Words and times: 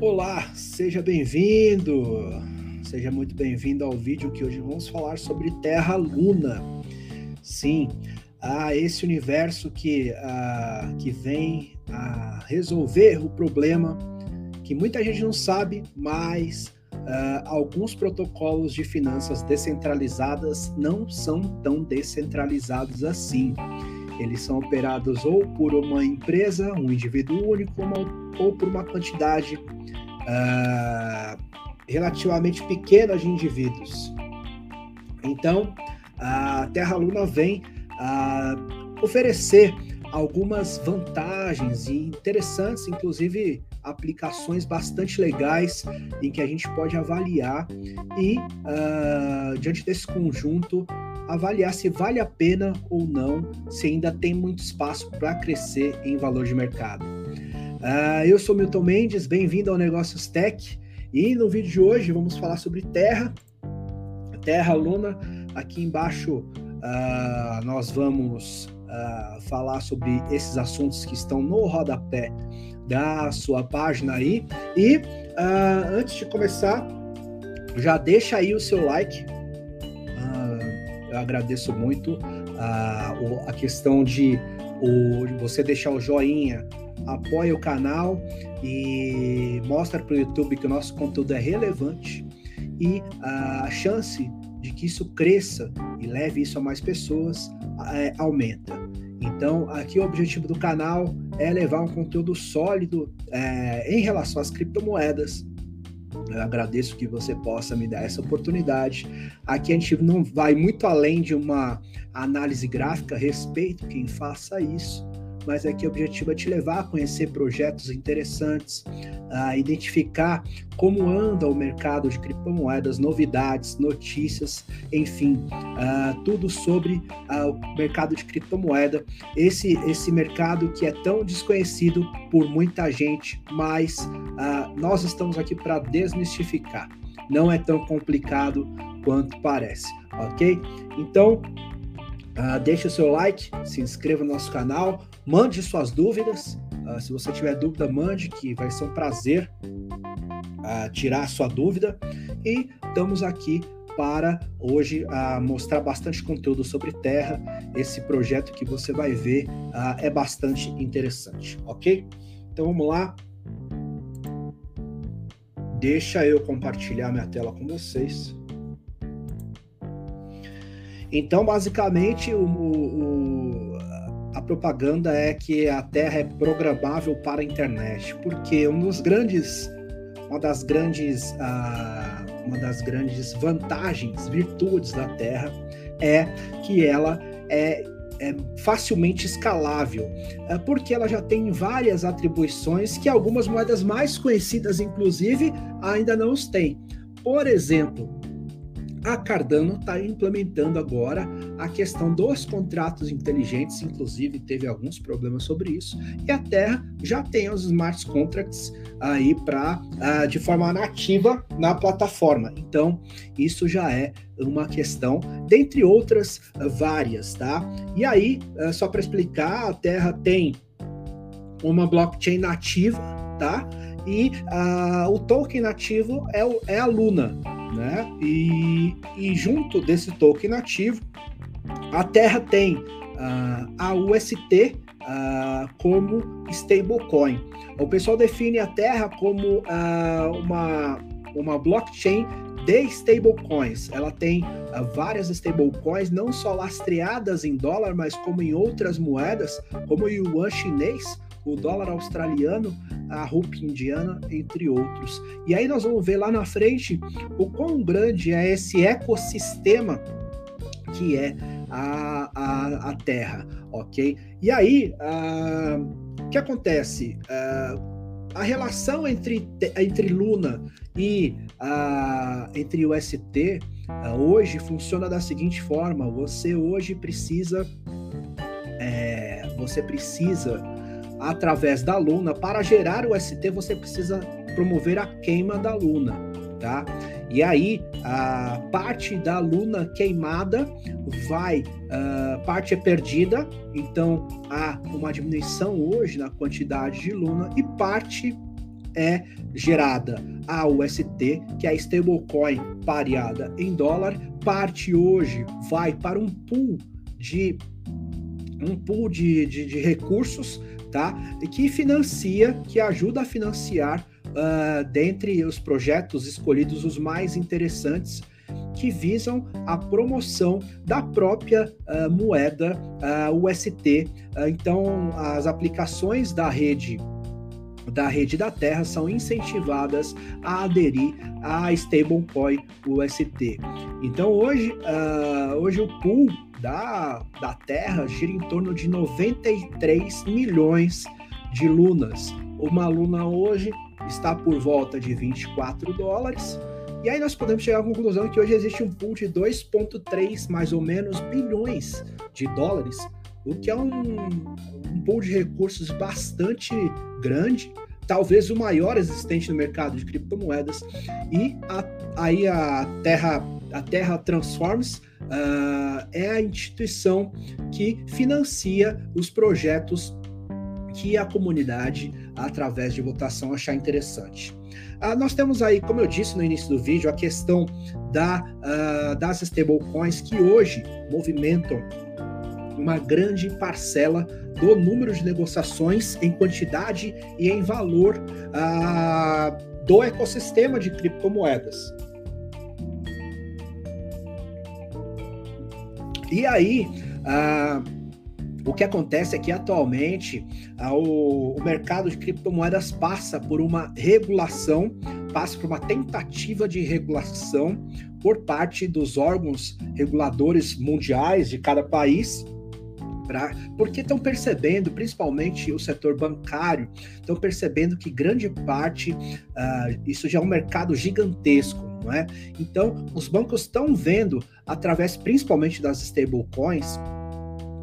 Olá, 0.00 0.54
seja 0.54 1.02
bem-vindo, 1.02 2.04
seja 2.84 3.10
muito 3.10 3.34
bem-vindo 3.34 3.84
ao 3.84 3.90
vídeo 3.90 4.30
que 4.30 4.44
hoje 4.44 4.60
vamos 4.60 4.86
falar 4.86 5.18
sobre 5.18 5.50
Terra 5.60 5.96
Luna. 5.96 6.62
Sim, 7.42 7.88
a 8.40 8.76
esse 8.76 9.04
universo 9.04 9.72
que, 9.72 10.12
uh, 10.12 10.96
que 10.98 11.10
vem 11.10 11.72
a 11.90 12.44
resolver 12.46 13.18
o 13.18 13.28
problema 13.28 13.98
que 14.62 14.72
muita 14.72 15.02
gente 15.02 15.20
não 15.20 15.32
sabe, 15.32 15.82
mas 15.96 16.68
uh, 16.94 17.42
alguns 17.46 17.92
protocolos 17.92 18.72
de 18.72 18.84
finanças 18.84 19.42
descentralizadas 19.42 20.72
não 20.76 21.10
são 21.10 21.40
tão 21.60 21.82
descentralizados 21.82 23.02
assim. 23.02 23.52
Eles 24.18 24.40
são 24.42 24.58
operados 24.58 25.24
ou 25.24 25.46
por 25.48 25.74
uma 25.74 26.04
empresa, 26.04 26.72
um 26.74 26.90
indivíduo 26.92 27.50
único, 27.50 27.72
ou 28.38 28.52
por 28.52 28.68
uma 28.68 28.84
quantidade 28.84 29.56
uh, 29.56 31.38
relativamente 31.88 32.62
pequena 32.64 33.16
de 33.16 33.28
indivíduos. 33.28 34.12
Então, 35.22 35.74
a 36.18 36.68
Terra 36.72 36.96
Luna 36.96 37.24
vem 37.24 37.62
uh, 37.92 39.02
oferecer 39.02 39.74
algumas 40.12 40.78
vantagens 40.78 41.88
e 41.88 41.96
interessantes, 41.96 42.88
inclusive 42.88 43.62
aplicações 43.82 44.64
bastante 44.64 45.20
legais 45.20 45.84
em 46.22 46.30
que 46.30 46.40
a 46.40 46.46
gente 46.46 46.68
pode 46.74 46.96
avaliar 46.96 47.66
e, 48.18 48.38
uh, 48.38 49.58
diante 49.58 49.84
desse 49.84 50.06
conjunto, 50.06 50.86
avaliar 51.28 51.74
se 51.74 51.90
vale 51.90 52.18
a 52.18 52.26
pena 52.26 52.72
ou 52.88 53.06
não, 53.06 53.50
se 53.70 53.86
ainda 53.86 54.10
tem 54.10 54.32
muito 54.32 54.60
espaço 54.60 55.10
para 55.10 55.34
crescer 55.34 55.94
em 56.02 56.16
valor 56.16 56.46
de 56.46 56.54
mercado. 56.54 57.04
Uh, 57.04 58.24
eu 58.26 58.38
sou 58.38 58.56
Milton 58.56 58.82
Mendes, 58.82 59.26
bem-vindo 59.26 59.70
ao 59.70 59.76
Negócios 59.76 60.26
Tech 60.26 60.80
e 61.12 61.34
no 61.34 61.48
vídeo 61.48 61.70
de 61.70 61.80
hoje 61.80 62.12
vamos 62.12 62.36
falar 62.38 62.56
sobre 62.56 62.80
Terra, 62.80 63.32
Terra 64.42 64.72
Luna. 64.72 65.16
Aqui 65.54 65.82
embaixo 65.82 66.38
uh, 66.38 67.64
nós 67.64 67.90
vamos 67.90 68.64
uh, 68.64 69.40
falar 69.42 69.80
sobre 69.80 70.22
esses 70.30 70.56
assuntos 70.56 71.04
que 71.04 71.14
estão 71.14 71.42
no 71.42 71.66
rodapé 71.66 72.32
da 72.88 73.30
sua 73.30 73.62
página 73.62 74.14
aí. 74.14 74.46
E 74.76 75.00
antes 75.94 76.14
de 76.14 76.24
começar, 76.24 76.88
já 77.76 77.98
deixa 77.98 78.38
aí 78.38 78.54
o 78.54 78.60
seu 78.60 78.86
like. 78.86 79.37
Eu 81.10 81.18
agradeço 81.18 81.72
muito 81.72 82.18
a 83.46 83.52
questão 83.52 84.04
de 84.04 84.38
o, 84.82 85.38
você 85.38 85.62
deixar 85.62 85.90
o 85.90 86.00
joinha 86.00 86.66
apoia 87.06 87.54
o 87.54 87.60
canal 87.60 88.20
e 88.62 89.60
mostra 89.66 90.02
para 90.02 90.14
o 90.14 90.18
YouTube 90.18 90.56
que 90.56 90.66
o 90.66 90.68
nosso 90.68 90.94
conteúdo 90.94 91.32
é 91.32 91.38
relevante 91.38 92.26
e 92.80 93.02
a 93.22 93.70
chance 93.70 94.30
de 94.60 94.72
que 94.72 94.86
isso 94.86 95.04
cresça 95.10 95.72
e 96.00 96.06
leve 96.06 96.42
isso 96.42 96.58
a 96.58 96.60
mais 96.60 96.80
pessoas 96.80 97.50
é, 97.92 98.12
aumenta. 98.18 98.74
Então, 99.20 99.68
aqui 99.70 99.98
o 99.98 100.04
objetivo 100.04 100.46
do 100.48 100.58
canal 100.58 101.14
é 101.38 101.50
levar 101.50 101.80
um 101.80 101.88
conteúdo 101.88 102.34
sólido 102.34 103.12
é, 103.30 103.92
em 103.92 104.00
relação 104.00 104.40
às 104.40 104.50
criptomoedas. 104.50 105.44
Eu 106.30 106.42
agradeço 106.42 106.96
que 106.96 107.06
você 107.06 107.34
possa 107.34 107.74
me 107.74 107.86
dar 107.86 108.02
essa 108.02 108.20
oportunidade. 108.20 109.06
Aqui 109.46 109.72
a 109.72 109.74
gente 109.74 109.96
não 110.02 110.22
vai 110.22 110.54
muito 110.54 110.86
além 110.86 111.20
de 111.22 111.34
uma 111.34 111.80
análise 112.12 112.66
gráfica, 112.66 113.16
respeito 113.16 113.86
quem 113.86 114.06
faça 114.06 114.60
isso, 114.60 115.06
mas 115.48 115.64
aqui 115.64 115.86
o 115.86 115.88
objetivo 115.88 116.30
é 116.30 116.34
te 116.34 116.46
levar 116.50 116.80
a 116.80 116.82
conhecer 116.82 117.30
projetos 117.30 117.88
interessantes, 117.88 118.84
a 119.30 119.56
identificar 119.56 120.44
como 120.76 121.08
anda 121.08 121.48
o 121.48 121.54
mercado 121.54 122.10
de 122.10 122.18
criptomoedas, 122.20 122.98
novidades, 122.98 123.78
notícias, 123.78 124.66
enfim, 124.92 125.42
uh, 125.46 126.22
tudo 126.22 126.50
sobre 126.50 126.96
uh, 127.30 127.48
o 127.50 127.76
mercado 127.78 128.14
de 128.14 128.26
criptomoeda, 128.26 129.02
esse, 129.34 129.72
esse 129.90 130.12
mercado 130.12 130.70
que 130.72 130.84
é 130.84 130.92
tão 131.02 131.24
desconhecido 131.24 132.04
por 132.30 132.46
muita 132.46 132.92
gente, 132.92 133.42
mas 133.50 133.96
uh, 134.00 134.78
nós 134.78 135.02
estamos 135.02 135.38
aqui 135.38 135.54
para 135.54 135.78
desmistificar. 135.78 136.90
Não 137.30 137.50
é 137.50 137.56
tão 137.56 137.86
complicado 137.86 138.68
quanto 139.02 139.40
parece, 139.40 139.90
ok? 140.12 140.60
Então, 140.98 141.40
Uh, 142.38 142.60
deixe 142.60 142.86
o 142.86 142.90
seu 142.90 143.10
like, 143.10 143.50
se 143.64 143.80
inscreva 143.80 144.22
no 144.22 144.32
nosso 144.32 144.52
canal, 144.52 145.04
mande 145.26 145.60
suas 145.60 145.90
dúvidas. 145.90 146.56
Uh, 146.86 147.00
se 147.00 147.12
você 147.12 147.32
tiver 147.32 147.56
dúvida, 147.56 147.90
mande, 147.90 148.28
que 148.28 148.54
vai 148.54 148.70
ser 148.70 148.84
um 148.84 148.94
prazer 148.94 149.50
uh, 149.64 150.88
tirar 150.92 151.24
a 151.24 151.26
sua 151.26 151.48
dúvida. 151.48 151.98
E 152.44 152.70
estamos 152.86 153.24
aqui 153.24 153.60
para 153.96 154.38
hoje 154.60 155.04
mostrar 155.42 155.80
bastante 155.80 156.22
conteúdo 156.22 156.62
sobre 156.62 156.92
Terra. 156.92 157.42
Esse 157.74 158.00
projeto 158.02 158.52
que 158.52 158.64
você 158.64 158.92
vai 158.92 159.10
ver 159.10 159.48
é 159.98 160.08
bastante 160.08 160.68
interessante, 160.70 161.58
ok? 161.66 162.06
Então 162.52 162.66
vamos 162.66 162.86
lá. 162.86 163.16
Deixa 165.80 166.24
eu 166.24 166.40
compartilhar 166.42 167.10
minha 167.10 167.26
tela 167.26 167.52
com 167.52 167.66
vocês. 167.66 168.37
Então, 171.10 171.44
basicamente, 171.44 172.34
o, 172.34 172.44
o, 172.44 173.78
a 174.34 174.42
propaganda 174.42 175.12
é 175.12 175.34
que 175.34 175.68
a 175.68 175.82
Terra 175.82 176.20
é 176.20 176.24
programável 176.24 177.16
para 177.16 177.40
a 177.40 177.44
internet, 177.44 178.14
porque 178.22 178.68
um 178.68 178.78
dos 178.78 179.00
grandes, 179.00 179.70
uma 180.28 180.38
das 180.38 180.62
grandes, 180.62 181.32
uh, 181.32 182.46
uma 182.46 182.58
das 182.58 182.82
grandes 182.82 183.32
vantagens, 183.34 184.28
virtudes 184.28 184.92
da 184.92 185.08
Terra 185.16 185.50
é 186.00 186.24
que 186.62 186.84
ela 186.84 187.18
é 187.48 187.82
é 188.20 188.34
facilmente 188.56 189.26
escalável, 189.26 190.10
é 190.48 190.58
porque 190.58 190.92
ela 190.92 191.08
já 191.08 191.22
tem 191.22 191.50
várias 191.50 192.04
atribuições 192.04 192.98
que 192.98 193.08
algumas 193.08 193.46
moedas 193.46 193.82
mais 193.82 194.18
conhecidas, 194.18 194.80
inclusive, 194.80 195.52
ainda 195.82 196.16
não 196.16 196.32
os 196.32 196.48
têm. 196.48 196.78
Por 197.22 197.46
exemplo, 197.46 198.08
a 199.04 199.16
Cardano 199.16 199.76
está 199.78 200.00
implementando 200.00 200.78
agora 200.78 201.28
a 201.58 201.68
questão 201.68 202.14
dos 202.14 202.44
contratos 202.44 203.10
inteligentes, 203.10 203.82
inclusive 203.82 204.38
teve 204.38 204.66
alguns 204.66 204.98
problemas 204.98 205.44
sobre 205.44 205.72
isso, 205.72 205.98
e 206.26 206.30
a 206.30 206.38
Terra 206.38 206.84
já 207.02 207.22
tem 207.22 207.50
os 207.50 207.64
smart 207.64 208.04
contracts 208.06 208.72
aí 209.00 209.34
para 209.44 209.76
uh, 209.78 209.88
ah, 210.00 210.26
de 210.26 210.38
forma 210.38 210.72
nativa 210.72 211.44
na 211.58 211.74
plataforma. 211.74 212.52
Então, 212.56 213.00
isso 213.38 213.68
já 213.68 213.92
é 213.92 214.12
uma 214.38 214.66
questão, 214.66 215.20
dentre 215.48 215.84
outras 215.84 216.40
uh, 216.56 216.68
várias, 216.68 217.34
tá? 217.34 217.62
E 217.96 218.04
aí, 218.04 218.40
uh, 218.56 218.72
só 218.72 218.88
para 218.88 219.00
explicar, 219.00 219.70
a 219.70 219.74
Terra 219.74 220.12
tem 220.12 220.54
uma 221.62 221.86
blockchain 221.86 222.38
nativa, 222.38 222.98
tá? 223.38 223.68
E 224.06 224.30
o 225.10 225.18
token 225.18 225.60
nativo 225.60 226.26
é, 226.32 226.42
o, 226.42 226.60
é 226.66 226.78
a 226.78 226.86
Luna 226.86 227.38
né? 227.74 228.10
E, 228.20 228.67
e 229.16 229.34
junto 229.34 229.80
desse 229.80 230.10
token 230.12 230.50
nativo, 230.50 231.00
a 231.92 232.04
Terra 232.04 232.40
tem 232.40 232.76
uh, 232.76 233.72
a 233.78 233.94
UST 233.94 234.74
uh, 234.74 234.78
ah, 235.00 235.68
como 235.78 236.44
stablecoin. 236.50 237.40
O 237.78 237.86
pessoal 237.86 238.16
define 238.16 238.58
a 238.58 238.66
Terra 238.66 239.08
como 239.08 239.58
uh, 239.58 240.38
uma, 240.38 240.98
uma 241.34 241.58
blockchain 241.58 242.26
de 242.64 242.82
stablecoins. 242.82 243.90
Ela 243.92 244.10
tem 244.10 244.42
uh, 244.42 244.84
várias 244.94 245.30
stablecoins, 245.30 246.10
não 246.10 246.32
só 246.32 246.54
lastreadas 246.54 247.44
em 247.44 247.56
dólar, 247.56 247.94
mas 247.94 248.14
como 248.16 248.42
em 248.42 248.52
outras 248.52 248.98
moedas, 248.98 249.60
como 249.86 250.04
o 250.04 250.08
yuan 250.08 250.50
chinês, 250.50 251.18
o 251.52 251.56
dólar 251.56 251.88
australiano, 251.88 252.74
a 253.10 253.24
rupia 253.24 253.68
indiana, 253.68 254.20
entre 254.30 254.68
outros. 254.68 255.22
E 255.46 255.54
aí 255.54 255.66
nós 255.66 255.84
vamos 255.84 256.04
ver 256.04 256.16
lá 256.16 256.30
na 256.30 256.44
frente 256.44 257.00
o 257.38 257.50
quão 257.50 257.82
grande 257.82 258.32
é 258.32 258.52
esse 258.52 258.84
ecossistema 258.84 260.00
que 260.94 261.16
é 261.16 261.36
a, 261.70 262.30
a, 262.34 262.90
a 262.90 262.94
Terra, 262.96 263.46
ok? 263.72 264.16
E 264.40 264.50
aí, 264.50 264.94
uh, 265.00 266.24
o 266.24 266.28
que 266.30 266.38
acontece? 266.38 267.18
Uh, 267.24 267.98
a 268.34 268.42
relação 268.42 269.06
entre, 269.06 269.48
entre 269.76 270.08
Luna 270.08 270.62
e 270.96 271.34
uh, 271.60 272.50
entre 272.54 272.86
o 272.86 272.98
ST 273.00 273.60
uh, 273.88 274.20
hoje 274.20 274.58
funciona 274.58 275.08
da 275.08 275.20
seguinte 275.20 275.62
forma: 275.62 276.10
você 276.10 276.54
hoje 276.54 276.94
precisa, 276.94 277.66
é, 278.78 279.42
você 279.56 279.82
precisa 279.82 280.62
através 281.20 281.82
da 281.82 281.96
Luna. 281.96 282.34
Para 282.34 282.62
gerar 282.62 283.06
o 283.06 283.18
ST, 283.18 283.50
você 283.50 283.74
precisa 283.74 284.20
promover 284.54 284.98
a 284.98 285.06
queima 285.06 285.58
da 285.58 285.74
Luna, 285.74 286.14
tá? 286.58 286.84
E 287.30 287.42
aí, 287.42 287.82
a 288.04 288.60
parte 288.72 289.16
da 289.16 289.38
Luna 289.38 289.86
queimada 289.94 290.66
vai, 291.28 291.60
uh, 291.60 292.44
parte 292.44 292.74
é 292.74 292.76
perdida, 292.76 293.46
então 293.74 294.26
há 294.50 294.80
uma 294.86 295.12
diminuição 295.12 295.78
hoje 295.78 296.18
na 296.18 296.30
quantidade 296.30 297.00
de 297.00 297.12
Luna, 297.12 297.50
e 297.56 297.62
parte 297.62 298.36
é 298.96 299.22
gerada 299.54 300.20
a 300.46 300.66
UST, 300.66 301.42
que 301.58 301.66
é 301.66 301.70
a 301.70 301.74
stablecoin 301.74 302.60
pareada 302.84 303.52
em 303.58 303.74
dólar. 303.74 304.18
Parte 304.44 304.94
hoje 304.94 305.44
vai 305.70 305.94
para 305.94 306.18
um 306.18 306.28
pool 306.28 306.78
de 307.18 307.58
um 308.60 308.76
pool 308.76 309.08
de, 309.08 309.46
de, 309.46 309.66
de 309.66 309.78
recursos, 309.78 310.60
tá? 310.90 311.14
Que 311.50 311.68
financia, 311.68 312.52
que 312.66 312.80
ajuda 312.80 313.22
a 313.22 313.24
financiar 313.24 314.06
uh, 314.28 314.84
dentre 314.90 315.44
os 315.44 315.58
projetos 315.58 316.26
escolhidos 316.26 316.84
os 316.84 316.98
mais 316.98 317.36
interessantes 317.36 318.22
que 318.74 318.90
visam 318.90 319.44
a 319.66 319.76
promoção 319.76 320.60
da 320.84 321.02
própria 321.02 321.64
uh, 321.64 322.10
moeda 322.10 322.78
uh, 323.30 323.46
UST. 323.46 324.08
então, 324.46 325.10
as 325.16 325.46
aplicações 325.46 326.32
da 326.32 326.48
rede 326.48 326.98
da 327.92 328.06
rede 328.06 328.36
da 328.36 328.50
Terra 328.50 328.84
são 328.84 329.08
incentivadas 329.08 330.14
a 330.42 330.64
aderir 330.64 331.14
à 331.42 331.72
stablecoin 331.72 332.58
UST. 332.86 333.58
Então 334.02 334.30
hoje, 334.30 334.74
hoje 335.58 335.80
o 335.80 335.88
pool 336.00 336.28
da, 336.60 337.24
da 337.40 337.54
Terra 337.54 338.06
gira 338.06 338.32
em 338.32 338.38
torno 338.38 338.74
de 338.74 338.88
93 338.88 340.24
milhões 340.24 341.04
de 341.52 341.68
lunas. 341.68 342.34
Uma 342.58 342.88
luna 342.88 343.26
hoje 343.26 343.70
está 344.06 344.34
por 344.34 344.58
volta 344.58 344.98
de 344.98 345.14
24 345.14 345.92
dólares. 345.94 346.58
E 347.04 347.08
aí 347.08 347.20
nós 347.20 347.34
podemos 347.34 347.62
chegar 347.62 347.80
à 347.80 347.82
conclusão 347.82 348.28
que 348.28 348.40
hoje 348.40 348.54
existe 348.54 348.82
um 348.82 348.90
pool 348.90 349.14
de 349.14 349.28
2,3 349.28 350.50
mais 350.50 350.72
ou 350.72 350.80
menos 350.80 351.20
bilhões 351.20 352.04
de 352.34 352.46
dólares, 352.54 352.96
o 353.44 353.54
que 353.54 353.70
é 353.70 353.76
um, 353.76 353.88
um 354.92 355.00
pool 355.04 355.20
de 355.20 355.32
recursos 355.32 355.90
bastante 355.90 356.74
grande, 357.22 357.72
talvez 358.06 358.50
o 358.50 358.56
maior 358.56 358.96
existente 358.96 359.48
no 359.48 359.56
mercado 359.56 359.96
de 359.96 360.04
criptomoedas. 360.04 360.82
E 361.30 361.56
a, 361.68 361.84
aí 362.16 362.48
a 362.48 362.84
Terra, 363.04 363.44
a 363.72 363.82
Terra 363.82 364.18
Transforms 364.18 364.96
uh, 364.96 366.06
é 366.12 366.30
a 366.30 366.40
instituição 366.40 367.32
que 367.72 368.02
financia 368.08 369.00
os 369.14 369.30
projetos 369.30 370.16
que 370.94 371.16
a 371.16 371.24
comunidade, 371.24 372.12
através 372.36 372.94
de 372.94 373.02
votação, 373.02 373.52
achar 373.52 373.74
interessante. 373.74 374.56
Uh, 375.02 375.16
nós 375.18 375.34
temos 375.34 375.62
aí, 375.62 375.80
como 375.80 376.00
eu 376.00 376.06
disse 376.06 376.36
no 376.36 376.42
início 376.42 376.68
do 376.68 376.78
vídeo, 376.78 377.08
a 377.08 377.12
questão 377.12 377.66
da, 378.12 378.42
uh, 378.42 379.18
das 379.18 379.42
stablecoins 379.42 380.20
que 380.20 380.36
hoje 380.36 380.82
movimentam 381.10 381.80
uma 382.76 382.98
grande 382.98 383.50
parcela 383.50 384.26
do 384.60 384.74
número 384.76 385.12
de 385.12 385.24
negociações 385.24 386.16
em 386.22 386.30
quantidade 386.30 387.14
e 387.38 387.50
em 387.50 387.60
valor 387.60 388.14
do 389.84 390.02
ecossistema 390.02 390.78
de 390.78 390.90
criptomoedas. 390.90 391.92
E 396.30 396.44
aí, 396.46 396.86
uh, 397.20 397.98
o 398.68 398.74
que 398.74 398.84
acontece 398.84 399.34
é 399.34 399.38
que 399.38 399.50
atualmente 399.50 400.44
uh, 400.80 400.92
o, 400.92 401.56
o, 401.56 401.64
mercado 401.64 402.10
de 402.10 402.18
criptomoedas 402.18 402.92
passa 402.92 403.40
por 403.40 403.60
uma 403.60 403.92
regulação, 403.96 404.94
passa 405.32 405.58
por 405.58 405.66
uma 405.66 405.78
tentativa 405.78 406.68
de 406.68 406.80
regulação 406.80 407.78
por 408.20 408.44
parte 408.44 408.86
dos 408.86 409.16
órgãos 409.16 409.78
reguladores 409.94 410.76
mundiais 410.78 411.48
de 411.48 411.58
cada 411.58 411.82
país. 411.82 412.44
Pra, 413.28 413.52
porque 413.76 414.00
estão 414.00 414.18
percebendo, 414.18 414.90
principalmente 414.90 415.70
o 415.70 415.78
setor 415.78 416.16
bancário, 416.16 416.88
estão 417.14 417.36
percebendo 417.36 417.94
que 417.94 418.08
grande 418.08 418.48
parte, 418.48 419.12
uh, 419.12 420.00
isso 420.06 420.26
já 420.30 420.38
é 420.38 420.42
um 420.42 420.46
mercado 420.46 420.94
gigantesco, 420.94 421.78
não 422.02 422.10
é? 422.10 422.26
Então, 422.58 423.04
os 423.14 423.28
bancos 423.28 423.60
estão 423.60 423.94
vendo, 423.94 424.42
através 424.66 425.14
principalmente 425.14 425.82
das 425.82 426.00
stablecoins, 426.00 426.98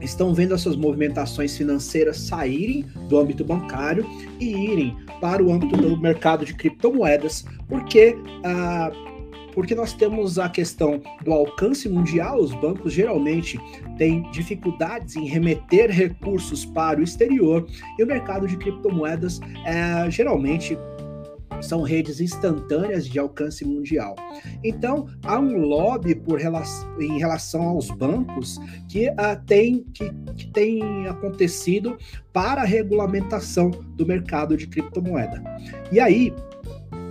estão 0.01 0.33
vendo 0.33 0.55
as 0.55 0.61
suas 0.61 0.75
movimentações 0.75 1.55
financeiras 1.55 2.17
saírem 2.17 2.83
do 3.07 3.19
âmbito 3.19 3.45
bancário 3.45 4.03
e 4.39 4.45
irem 4.45 4.95
para 5.21 5.43
o 5.43 5.51
âmbito 5.51 5.77
do 5.77 5.95
mercado 5.95 6.43
de 6.43 6.55
criptomoedas, 6.55 7.45
porque 7.67 8.15
uh, 8.15 9.14
porque 9.55 9.73
nós 9.73 9.93
temos 9.93 10.37
a 10.37 10.49
questão 10.49 11.01
do 11.23 11.31
alcance 11.31 11.87
mundial, 11.89 12.37
os 12.37 12.53
bancos 12.53 12.93
geralmente 12.93 13.57
têm 13.97 14.29
dificuldades 14.31 15.15
em 15.15 15.25
remeter 15.25 15.89
recursos 15.89 16.65
para 16.65 16.99
o 16.99 17.03
exterior, 17.03 17.65
e 17.97 18.03
o 18.03 18.05
mercado 18.05 18.45
de 18.45 18.57
criptomoedas 18.57 19.39
é, 19.65 20.11
geralmente 20.11 20.77
são 21.61 21.81
redes 21.81 22.19
instantâneas 22.19 23.07
de 23.07 23.17
alcance 23.17 23.65
mundial. 23.65 24.15
Então, 24.63 25.07
há 25.23 25.39
um 25.39 25.57
lobby 25.57 26.13
por 26.13 26.37
relação, 26.37 27.01
em 27.01 27.17
relação 27.17 27.63
aos 27.63 27.89
bancos 27.89 28.59
que, 28.89 29.09
uh, 29.09 29.41
tem, 29.45 29.83
que, 29.93 30.11
que 30.35 30.47
tem 30.51 31.07
acontecido 31.07 31.97
para 32.33 32.61
a 32.61 32.65
regulamentação 32.65 33.71
do 33.71 34.05
mercado 34.05 34.57
de 34.57 34.67
criptomoeda. 34.67 35.41
E 35.91 35.99
aí, 35.99 36.33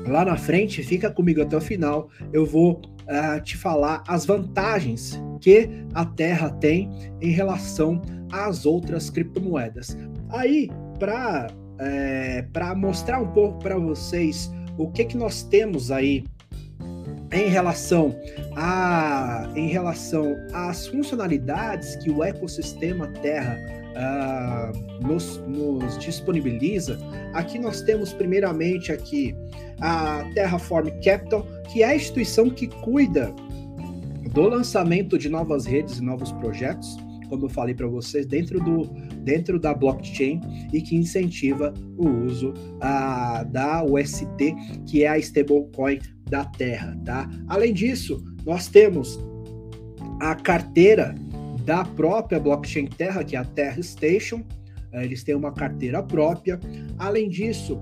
lá 0.06 0.24
na 0.24 0.36
frente, 0.36 0.82
fica 0.82 1.10
comigo 1.10 1.42
até 1.42 1.56
o 1.56 1.60
final, 1.60 2.08
eu 2.32 2.44
vou 2.44 2.80
uh, 3.02 3.40
te 3.42 3.56
falar 3.56 4.02
as 4.06 4.26
vantagens 4.26 5.20
que 5.40 5.68
a 5.94 6.04
Terra 6.04 6.50
tem 6.50 6.90
em 7.20 7.30
relação 7.30 8.00
às 8.30 8.66
outras 8.66 9.10
criptomoedas. 9.10 9.96
Aí, 10.30 10.70
para 10.98 11.48
é, 11.78 12.42
para 12.52 12.74
mostrar 12.74 13.20
um 13.20 13.28
pouco 13.32 13.58
para 13.58 13.76
vocês 13.76 14.50
o 14.78 14.90
que, 14.90 15.04
que 15.04 15.16
nós 15.16 15.42
temos 15.42 15.90
aí 15.90 16.24
em 17.32 17.48
relação 17.48 18.14
a 18.56 19.50
em 19.56 19.68
relação 19.68 20.36
às 20.52 20.86
funcionalidades 20.86 21.96
que 21.96 22.10
o 22.10 22.22
ecossistema 22.22 23.08
Terra 23.08 23.56
uh, 23.94 25.06
nos, 25.06 25.38
nos, 25.46 25.98
disponibiliza. 25.98 26.98
Aqui 27.32 27.58
nós 27.58 27.82
temos 27.82 28.12
primeiramente 28.12 28.92
aqui 28.92 29.34
a 29.80 30.24
Terraform 30.34 30.88
Capital, 31.02 31.46
que 31.72 31.82
é 31.82 31.86
a 31.86 31.96
instituição 31.96 32.50
que 32.50 32.66
cuida 32.66 33.34
do 34.32 34.42
lançamento 34.42 35.18
de 35.18 35.28
novas 35.28 35.64
redes 35.64 35.98
e 35.98 36.02
novos 36.02 36.32
projetos 36.32 36.96
como 37.28 37.46
eu 37.46 37.50
falei 37.50 37.74
para 37.74 37.86
vocês, 37.86 38.26
dentro, 38.26 38.60
do, 38.60 38.84
dentro 39.22 39.58
da 39.58 39.74
blockchain 39.74 40.40
e 40.72 40.80
que 40.80 40.94
incentiva 40.94 41.74
o 41.96 42.08
uso 42.08 42.50
uh, 42.50 43.44
da 43.50 43.84
UST, 43.84 44.54
que 44.86 45.04
é 45.04 45.08
a 45.08 45.18
stablecoin 45.18 45.98
da 46.28 46.44
Terra, 46.44 46.96
tá? 47.04 47.28
Além 47.48 47.72
disso, 47.72 48.24
nós 48.44 48.68
temos 48.68 49.18
a 50.20 50.34
carteira 50.34 51.14
da 51.64 51.84
própria 51.84 52.38
blockchain 52.38 52.86
Terra, 52.86 53.24
que 53.24 53.36
é 53.36 53.38
a 53.38 53.44
Terra 53.44 53.82
Station. 53.82 54.42
Uh, 54.92 55.00
eles 55.02 55.24
têm 55.24 55.34
uma 55.34 55.52
carteira 55.52 56.02
própria. 56.02 56.60
Além 56.98 57.28
disso, 57.28 57.80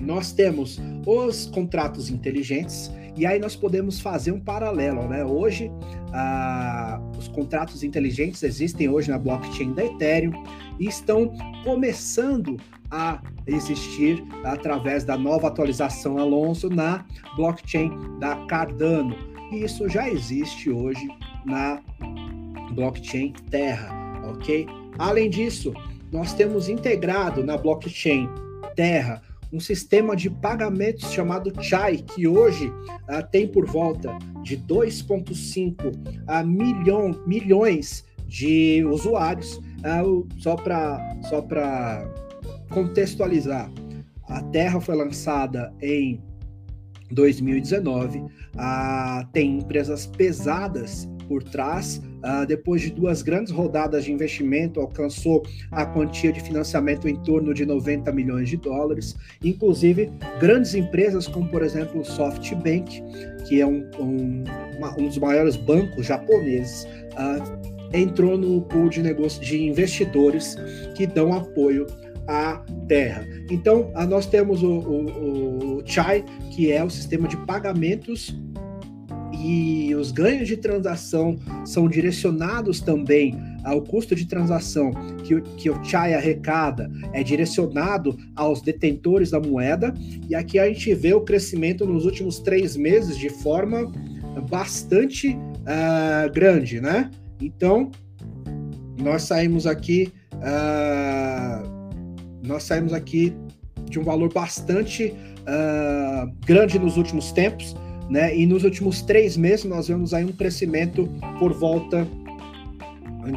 nós 0.00 0.32
temos 0.32 0.80
os 1.06 1.46
contratos 1.46 2.10
inteligentes, 2.10 2.90
e 3.16 3.26
aí 3.26 3.38
nós 3.38 3.54
podemos 3.54 4.00
fazer 4.00 4.32
um 4.32 4.40
paralelo, 4.40 5.06
né? 5.08 5.24
Hoje, 5.24 5.70
ah, 6.12 7.00
os 7.18 7.28
contratos 7.28 7.82
inteligentes 7.82 8.42
existem 8.42 8.88
hoje 8.88 9.10
na 9.10 9.18
blockchain 9.18 9.72
da 9.74 9.84
Ethereum 9.84 10.32
e 10.78 10.86
estão 10.86 11.32
começando 11.64 12.56
a 12.90 13.20
existir 13.46 14.24
através 14.44 15.04
da 15.04 15.16
nova 15.18 15.48
atualização 15.48 16.18
Alonso 16.18 16.68
na 16.68 17.04
blockchain 17.36 17.90
da 18.18 18.36
Cardano. 18.46 19.14
E 19.52 19.64
isso 19.64 19.88
já 19.88 20.08
existe 20.08 20.70
hoje 20.70 21.06
na 21.44 21.80
blockchain 22.80 23.34
Terra, 23.50 23.90
ok? 24.24 24.66
Além 24.98 25.28
disso, 25.28 25.74
nós 26.10 26.32
temos 26.32 26.68
integrado 26.68 27.44
na 27.44 27.58
blockchain 27.58 28.26
Terra 28.74 29.20
um 29.52 29.60
sistema 29.60 30.16
de 30.16 30.30
pagamentos 30.30 31.12
chamado 31.12 31.52
Chai, 31.62 31.98
que 31.98 32.26
hoje 32.26 32.68
uh, 32.68 33.26
tem 33.30 33.46
por 33.46 33.66
volta 33.66 34.16
de 34.42 34.56
2,5 34.56 35.92
uh, 35.92 36.46
milhão, 36.46 37.22
milhões 37.26 38.04
de 38.26 38.84
usuários. 38.84 39.60
Uh, 39.80 40.26
só 40.38 40.54
para 40.56 41.20
só 41.28 41.44
contextualizar, 42.70 43.70
a 44.28 44.40
Terra 44.44 44.80
foi 44.80 44.94
lançada 44.94 45.74
em 45.82 46.22
2019, 47.10 48.22
ah, 48.56 49.26
tem 49.32 49.58
empresas 49.58 50.06
pesadas 50.06 51.08
por 51.30 51.44
trás. 51.44 52.02
Uh, 52.24 52.44
depois 52.44 52.82
de 52.82 52.90
duas 52.90 53.22
grandes 53.22 53.52
rodadas 53.52 54.04
de 54.04 54.12
investimento, 54.12 54.80
alcançou 54.80 55.46
a 55.70 55.86
quantia 55.86 56.32
de 56.32 56.40
financiamento 56.40 57.08
em 57.08 57.14
torno 57.22 57.54
de 57.54 57.64
90 57.64 58.10
milhões 58.10 58.48
de 58.48 58.56
dólares. 58.56 59.14
Inclusive, 59.42 60.10
grandes 60.40 60.74
empresas 60.74 61.28
como, 61.28 61.48
por 61.48 61.62
exemplo, 61.62 62.00
o 62.00 62.04
SoftBank, 62.04 63.00
que 63.48 63.60
é 63.60 63.66
um, 63.66 63.88
um, 64.00 64.44
uma, 64.76 64.98
um 64.98 65.06
dos 65.06 65.18
maiores 65.18 65.54
bancos 65.54 66.06
japoneses, 66.06 66.84
uh, 67.12 67.96
entrou 67.96 68.36
no 68.36 68.62
pool 68.62 68.88
de 68.88 69.00
negócio 69.00 69.40
de 69.40 69.62
investidores 69.62 70.56
que 70.96 71.06
dão 71.06 71.32
apoio 71.32 71.86
a 72.26 72.60
Terra. 72.88 73.24
Então, 73.48 73.92
nós 74.08 74.26
temos 74.26 74.62
o, 74.64 74.68
o, 74.68 75.78
o 75.78 75.82
Chai, 75.86 76.24
que 76.50 76.72
é 76.72 76.82
o 76.82 76.90
sistema 76.90 77.28
de 77.28 77.36
pagamentos 77.38 78.36
e 79.42 79.94
os 79.94 80.12
ganhos 80.12 80.46
de 80.46 80.56
transação 80.56 81.36
são 81.64 81.88
direcionados 81.88 82.80
também 82.80 83.34
ao 83.64 83.80
custo 83.82 84.14
de 84.14 84.26
transação 84.26 84.90
que, 85.24 85.40
que 85.56 85.70
o 85.70 85.82
Chai 85.84 86.14
arrecada. 86.14 86.90
É 87.12 87.22
direcionado 87.22 88.16
aos 88.36 88.60
detentores 88.60 89.30
da 89.30 89.40
moeda, 89.40 89.94
e 90.28 90.34
aqui 90.34 90.58
a 90.58 90.66
gente 90.66 90.94
vê 90.94 91.14
o 91.14 91.22
crescimento 91.22 91.86
nos 91.86 92.04
últimos 92.04 92.38
três 92.38 92.76
meses 92.76 93.16
de 93.16 93.30
forma 93.30 93.90
bastante 94.48 95.28
uh, 95.30 96.32
grande, 96.32 96.80
né? 96.80 97.10
Então, 97.40 97.90
nós 99.00 99.22
saímos 99.22 99.66
aqui, 99.66 100.12
uh, 100.34 101.68
nós 102.46 102.64
saímos 102.64 102.92
aqui 102.92 103.34
de 103.88 103.98
um 103.98 104.04
valor 104.04 104.32
bastante 104.32 105.14
uh, 105.40 106.30
grande 106.44 106.78
nos 106.78 106.96
últimos 106.96 107.32
tempos, 107.32 107.74
né? 108.10 108.36
E 108.36 108.44
nos 108.44 108.64
últimos 108.64 109.00
três 109.00 109.36
meses 109.36 109.64
nós 109.64 109.86
vemos 109.86 110.12
aí 110.12 110.24
um 110.24 110.32
crescimento 110.32 111.08
por 111.38 111.52
volta 111.52 112.06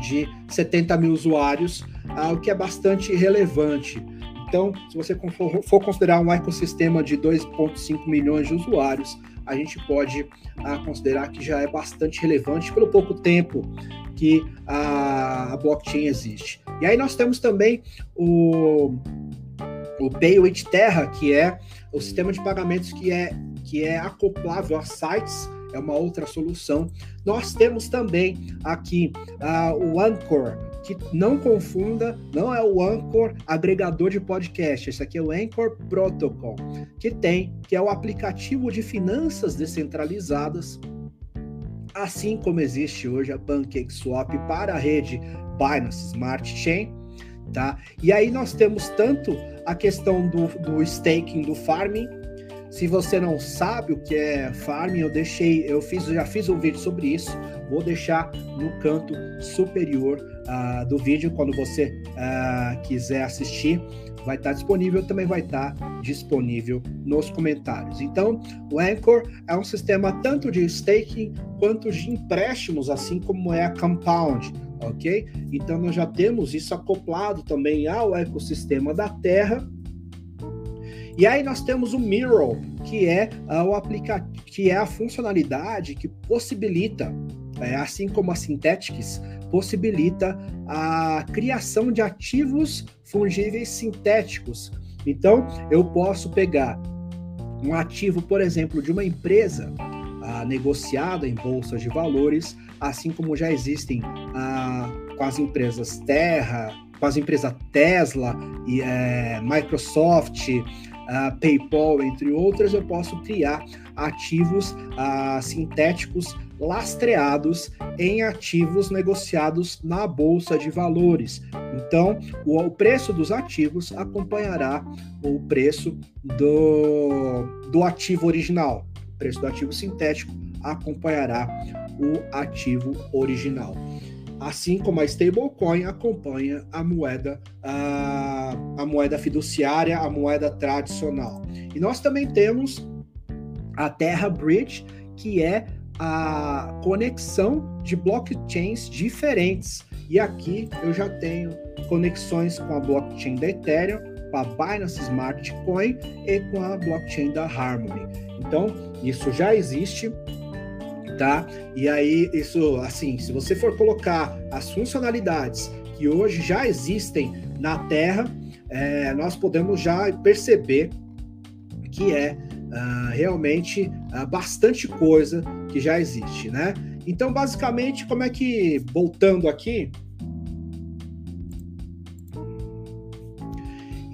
de 0.02 0.28
70 0.48 0.98
mil 0.98 1.14
usuários, 1.14 1.82
uh, 1.82 2.34
o 2.34 2.40
que 2.40 2.50
é 2.50 2.56
bastante 2.56 3.14
relevante. 3.14 4.04
Então, 4.48 4.74
se 4.90 4.98
você 4.98 5.16
for 5.64 5.84
considerar 5.84 6.20
um 6.20 6.32
ecossistema 6.32 7.04
de 7.04 7.18
2,5 7.18 8.08
milhões 8.08 8.48
de 8.48 8.56
usuários, 8.56 9.18
a 9.46 9.56
gente 9.56 9.78
pode 9.88 10.22
uh, 10.22 10.86
considerar 10.86 11.30
que 11.30 11.44
já 11.44 11.62
é 11.62 11.68
bastante 11.68 12.22
relevante 12.22 12.72
pelo 12.72 12.88
pouco 12.88 13.14
tempo 13.14 13.62
que 14.16 14.44
a, 14.66 15.54
a 15.54 15.58
blockchain 15.58 16.06
existe. 16.06 16.62
E 16.82 16.86
aí 16.86 16.98
nós 16.98 17.16
temos 17.16 17.40
também 17.40 17.82
o, 18.16 18.96
o 20.00 20.10
Pay 20.20 20.40
with 20.40 20.64
Terra, 20.72 21.08
que 21.08 21.34
é 21.34 21.60
o 21.92 22.00
sistema 22.00 22.32
de 22.32 22.42
pagamentos 22.44 22.94
que 22.94 23.12
é 23.12 23.36
que 23.64 23.84
é 23.84 23.98
acoplável 23.98 24.78
a 24.78 24.84
sites, 24.84 25.50
é 25.74 25.80
uma 25.80 25.94
outra 25.94 26.26
solução. 26.26 26.90
Nós 27.26 27.54
temos 27.54 27.90
também 27.90 28.38
aqui 28.64 29.12
uh, 29.42 29.76
o 29.76 30.00
Anchor, 30.00 30.56
que 30.84 30.96
não 31.12 31.38
confunda, 31.38 32.18
não 32.34 32.54
é 32.54 32.64
o 32.64 32.82
Anchor 32.82 33.34
agregador 33.48 34.10
de 34.10 34.20
podcast, 34.20 34.90
esse 34.90 35.02
aqui 35.02 35.18
é 35.18 35.22
o 35.22 35.32
Anchor 35.32 35.78
Protocol, 35.90 36.56
que 37.00 37.10
tem, 37.10 37.54
que 37.68 37.76
é 37.76 37.82
o 37.82 37.90
aplicativo 37.90 38.72
de 38.72 38.84
finanças 38.84 39.56
descentralizadas, 39.56 40.80
assim 41.94 42.38
como 42.38 42.60
existe 42.60 43.08
hoje 43.08 43.32
a 43.32 43.40
PancakeSwap 43.40 44.38
para 44.48 44.74
a 44.74 44.78
rede 44.78 45.20
Binance 45.58 46.08
Smart 46.08 46.48
Chain, 46.48 46.94
tá? 47.54 47.78
E 48.02 48.12
aí 48.12 48.30
nós 48.30 48.54
temos 48.54 48.90
tanto 48.90 49.38
a 49.66 49.76
questão 49.76 50.28
do, 50.28 50.48
do 50.60 50.82
staking, 50.82 51.44
do 51.44 51.56
farming, 51.56 52.08
se 52.74 52.88
você 52.88 53.20
não 53.20 53.40
sabe 53.40 53.94
o 53.94 54.00
que 54.00 54.16
é 54.16 54.52
farming, 54.52 55.02
eu 55.02 55.10
deixei, 55.10 55.64
eu 55.68 55.80
fiz, 55.80 56.06
já 56.06 56.26
fiz 56.26 56.50
um 56.50 56.60
vídeo 56.60 56.80
sobre 56.80 57.06
isso. 57.14 57.30
Vou 57.70 57.84
deixar 57.84 58.32
no 58.58 58.80
canto 58.80 59.14
superior 59.40 60.20
uh, 60.20 60.84
do 60.88 60.98
vídeo 60.98 61.30
quando 61.30 61.56
você 61.56 61.94
uh, 62.08 62.82
quiser 62.82 63.26
assistir. 63.26 63.80
Vai 64.26 64.38
estar 64.38 64.54
disponível, 64.54 65.06
também 65.06 65.28
vai 65.28 65.42
estar 65.42 65.76
disponível 66.02 66.82
nos 67.06 67.30
comentários. 67.30 68.02
Então, 68.02 68.42
o 68.72 68.80
Anchor 68.80 69.22
é 69.48 69.56
um 69.56 69.64
sistema 69.64 70.12
tanto 70.24 70.50
de 70.50 70.66
staking 70.66 71.32
quanto 71.60 71.92
de 71.92 72.10
empréstimos, 72.10 72.90
assim 72.90 73.20
como 73.20 73.54
é 73.54 73.66
a 73.66 73.70
Compound, 73.70 74.52
ok? 74.82 75.28
Então, 75.52 75.78
nós 75.78 75.94
já 75.94 76.08
temos 76.08 76.56
isso 76.56 76.74
acoplado 76.74 77.44
também 77.44 77.88
ao 77.88 78.16
ecossistema 78.16 78.96
da 78.96 79.10
Terra 79.10 79.64
e 81.18 81.28
aí 81.28 81.44
nós 81.44 81.62
temos 81.62 81.94
o 81.94 82.00
Mirror, 82.00 82.58
que 82.84 83.06
é 83.06 83.30
uh, 83.48 83.64
o 83.64 83.76
aplicativo, 83.76 84.44
que 84.46 84.70
é 84.70 84.78
a 84.78 84.86
funcionalidade 84.86 85.96
que 85.96 86.08
possibilita, 86.08 87.14
é, 87.60 87.76
assim 87.76 88.08
como 88.08 88.32
a 88.32 88.36
Synthetics, 88.36 89.22
possibilita 89.52 90.38
a 90.68 91.24
criação 91.32 91.92
de 91.92 92.02
ativos 92.02 92.86
fungíveis 93.04 93.70
sintéticos. 93.70 94.72
Então, 95.06 95.46
eu 95.70 95.84
posso 95.86 96.32
pegar 96.32 96.82
um 97.64 97.76
ativo, 97.76 98.22
por 98.22 98.42
exemplo, 98.42 98.82
de 98.82 98.92
uma 98.92 99.04
empresa 99.04 99.72
uh, 99.80 100.46
negociada 100.48 101.28
em 101.28 101.36
bolsas 101.36 101.82
de 101.82 101.90
valores, 101.90 102.58
assim 102.80 103.12
como 103.12 103.36
já 103.36 103.52
existem 103.52 104.02
uh, 104.02 105.16
com 105.16 105.24
as 105.24 105.38
empresas 105.38 106.00
Terra, 106.00 106.74
com 107.00 107.06
as 107.06 107.18
empresas 107.18 107.54
Tesla 107.72 108.36
e 108.66 108.82
é, 108.82 109.42
Microsoft, 109.42 110.48
PayPal, 111.40 112.02
entre 112.02 112.32
outras, 112.32 112.74
eu 112.74 112.84
posso 112.84 113.20
criar 113.22 113.64
ativos 113.96 114.72
uh, 114.72 115.42
sintéticos 115.42 116.36
lastreados 116.60 117.72
em 118.00 118.24
ativos 118.24 118.90
negociados 118.90 119.82
na 119.84 120.08
bolsa 120.08 120.58
de 120.58 120.70
valores. 120.70 121.42
Então, 121.76 122.18
o, 122.46 122.60
o 122.60 122.72
preço 122.72 123.12
dos 123.12 123.32
ativos 123.32 123.92
acompanhará 123.96 124.84
o 125.24 125.40
preço 125.42 125.98
do, 126.24 127.44
do 127.70 127.84
ativo 127.84 128.28
original. 128.28 128.86
O 129.16 129.18
preço 129.18 129.42
do 129.42 129.48
ativo 129.48 129.74
sintético 129.74 130.34
acompanhará 130.64 131.48
o 132.00 132.36
ativo 132.36 132.96
original 133.12 133.76
assim 134.40 134.78
como 134.78 135.00
a 135.00 135.06
stablecoin 135.06 135.86
acompanha 135.86 136.66
a 136.72 136.84
moeda 136.84 137.40
a, 137.62 138.56
a 138.78 138.86
moeda 138.86 139.18
fiduciária, 139.18 139.98
a 139.98 140.10
moeda 140.10 140.50
tradicional. 140.52 141.42
E 141.74 141.80
nós 141.80 142.00
também 142.00 142.28
temos 142.28 142.86
a 143.78 143.90
Terra 143.90 144.30
Bridge, 144.30 144.86
que 145.16 145.42
é 145.42 145.66
a 146.00 146.80
conexão 146.84 147.82
de 147.84 147.96
blockchains 147.96 148.90
diferentes. 148.90 149.84
E 150.10 150.20
aqui 150.20 150.70
eu 150.84 150.94
já 150.94 151.10
tenho 151.10 151.52
conexões 151.88 152.60
com 152.60 152.76
a 152.76 152.80
blockchain 152.80 153.36
da 153.36 153.50
Ethereum, 153.50 154.00
com 154.32 154.38
a 154.38 154.44
Binance 154.44 155.00
Smart 155.02 155.54
Coin 155.66 155.98
e 156.26 156.40
com 156.52 156.64
a 156.64 156.78
blockchain 156.78 157.32
da 157.32 157.46
Harmony. 157.46 158.08
Então, 158.40 158.68
isso 159.04 159.32
já 159.32 159.56
existe 159.56 160.12
tá? 161.18 161.46
E 161.76 161.88
aí, 161.88 162.30
isso, 162.34 162.78
assim, 162.78 163.18
se 163.18 163.32
você 163.32 163.56
for 163.56 163.76
colocar 163.78 164.38
as 164.52 164.72
funcionalidades 164.72 165.72
que 165.98 166.08
hoje 166.08 166.42
já 166.42 166.68
existem 166.68 167.34
na 167.60 167.80
Terra, 167.86 168.26
é, 168.70 169.14
nós 169.14 169.36
podemos 169.36 169.80
já 169.80 170.12
perceber 170.12 170.90
que 171.92 172.12
é 172.12 172.36
uh, 172.36 173.12
realmente 173.12 173.84
uh, 173.84 174.26
bastante 174.28 174.88
coisa 174.88 175.44
que 175.70 175.80
já 175.80 176.00
existe, 176.00 176.50
né? 176.50 176.74
Então, 177.06 177.32
basicamente, 177.32 178.06
como 178.08 178.24
é 178.24 178.30
que, 178.30 178.84
voltando 178.92 179.48
aqui, 179.48 179.92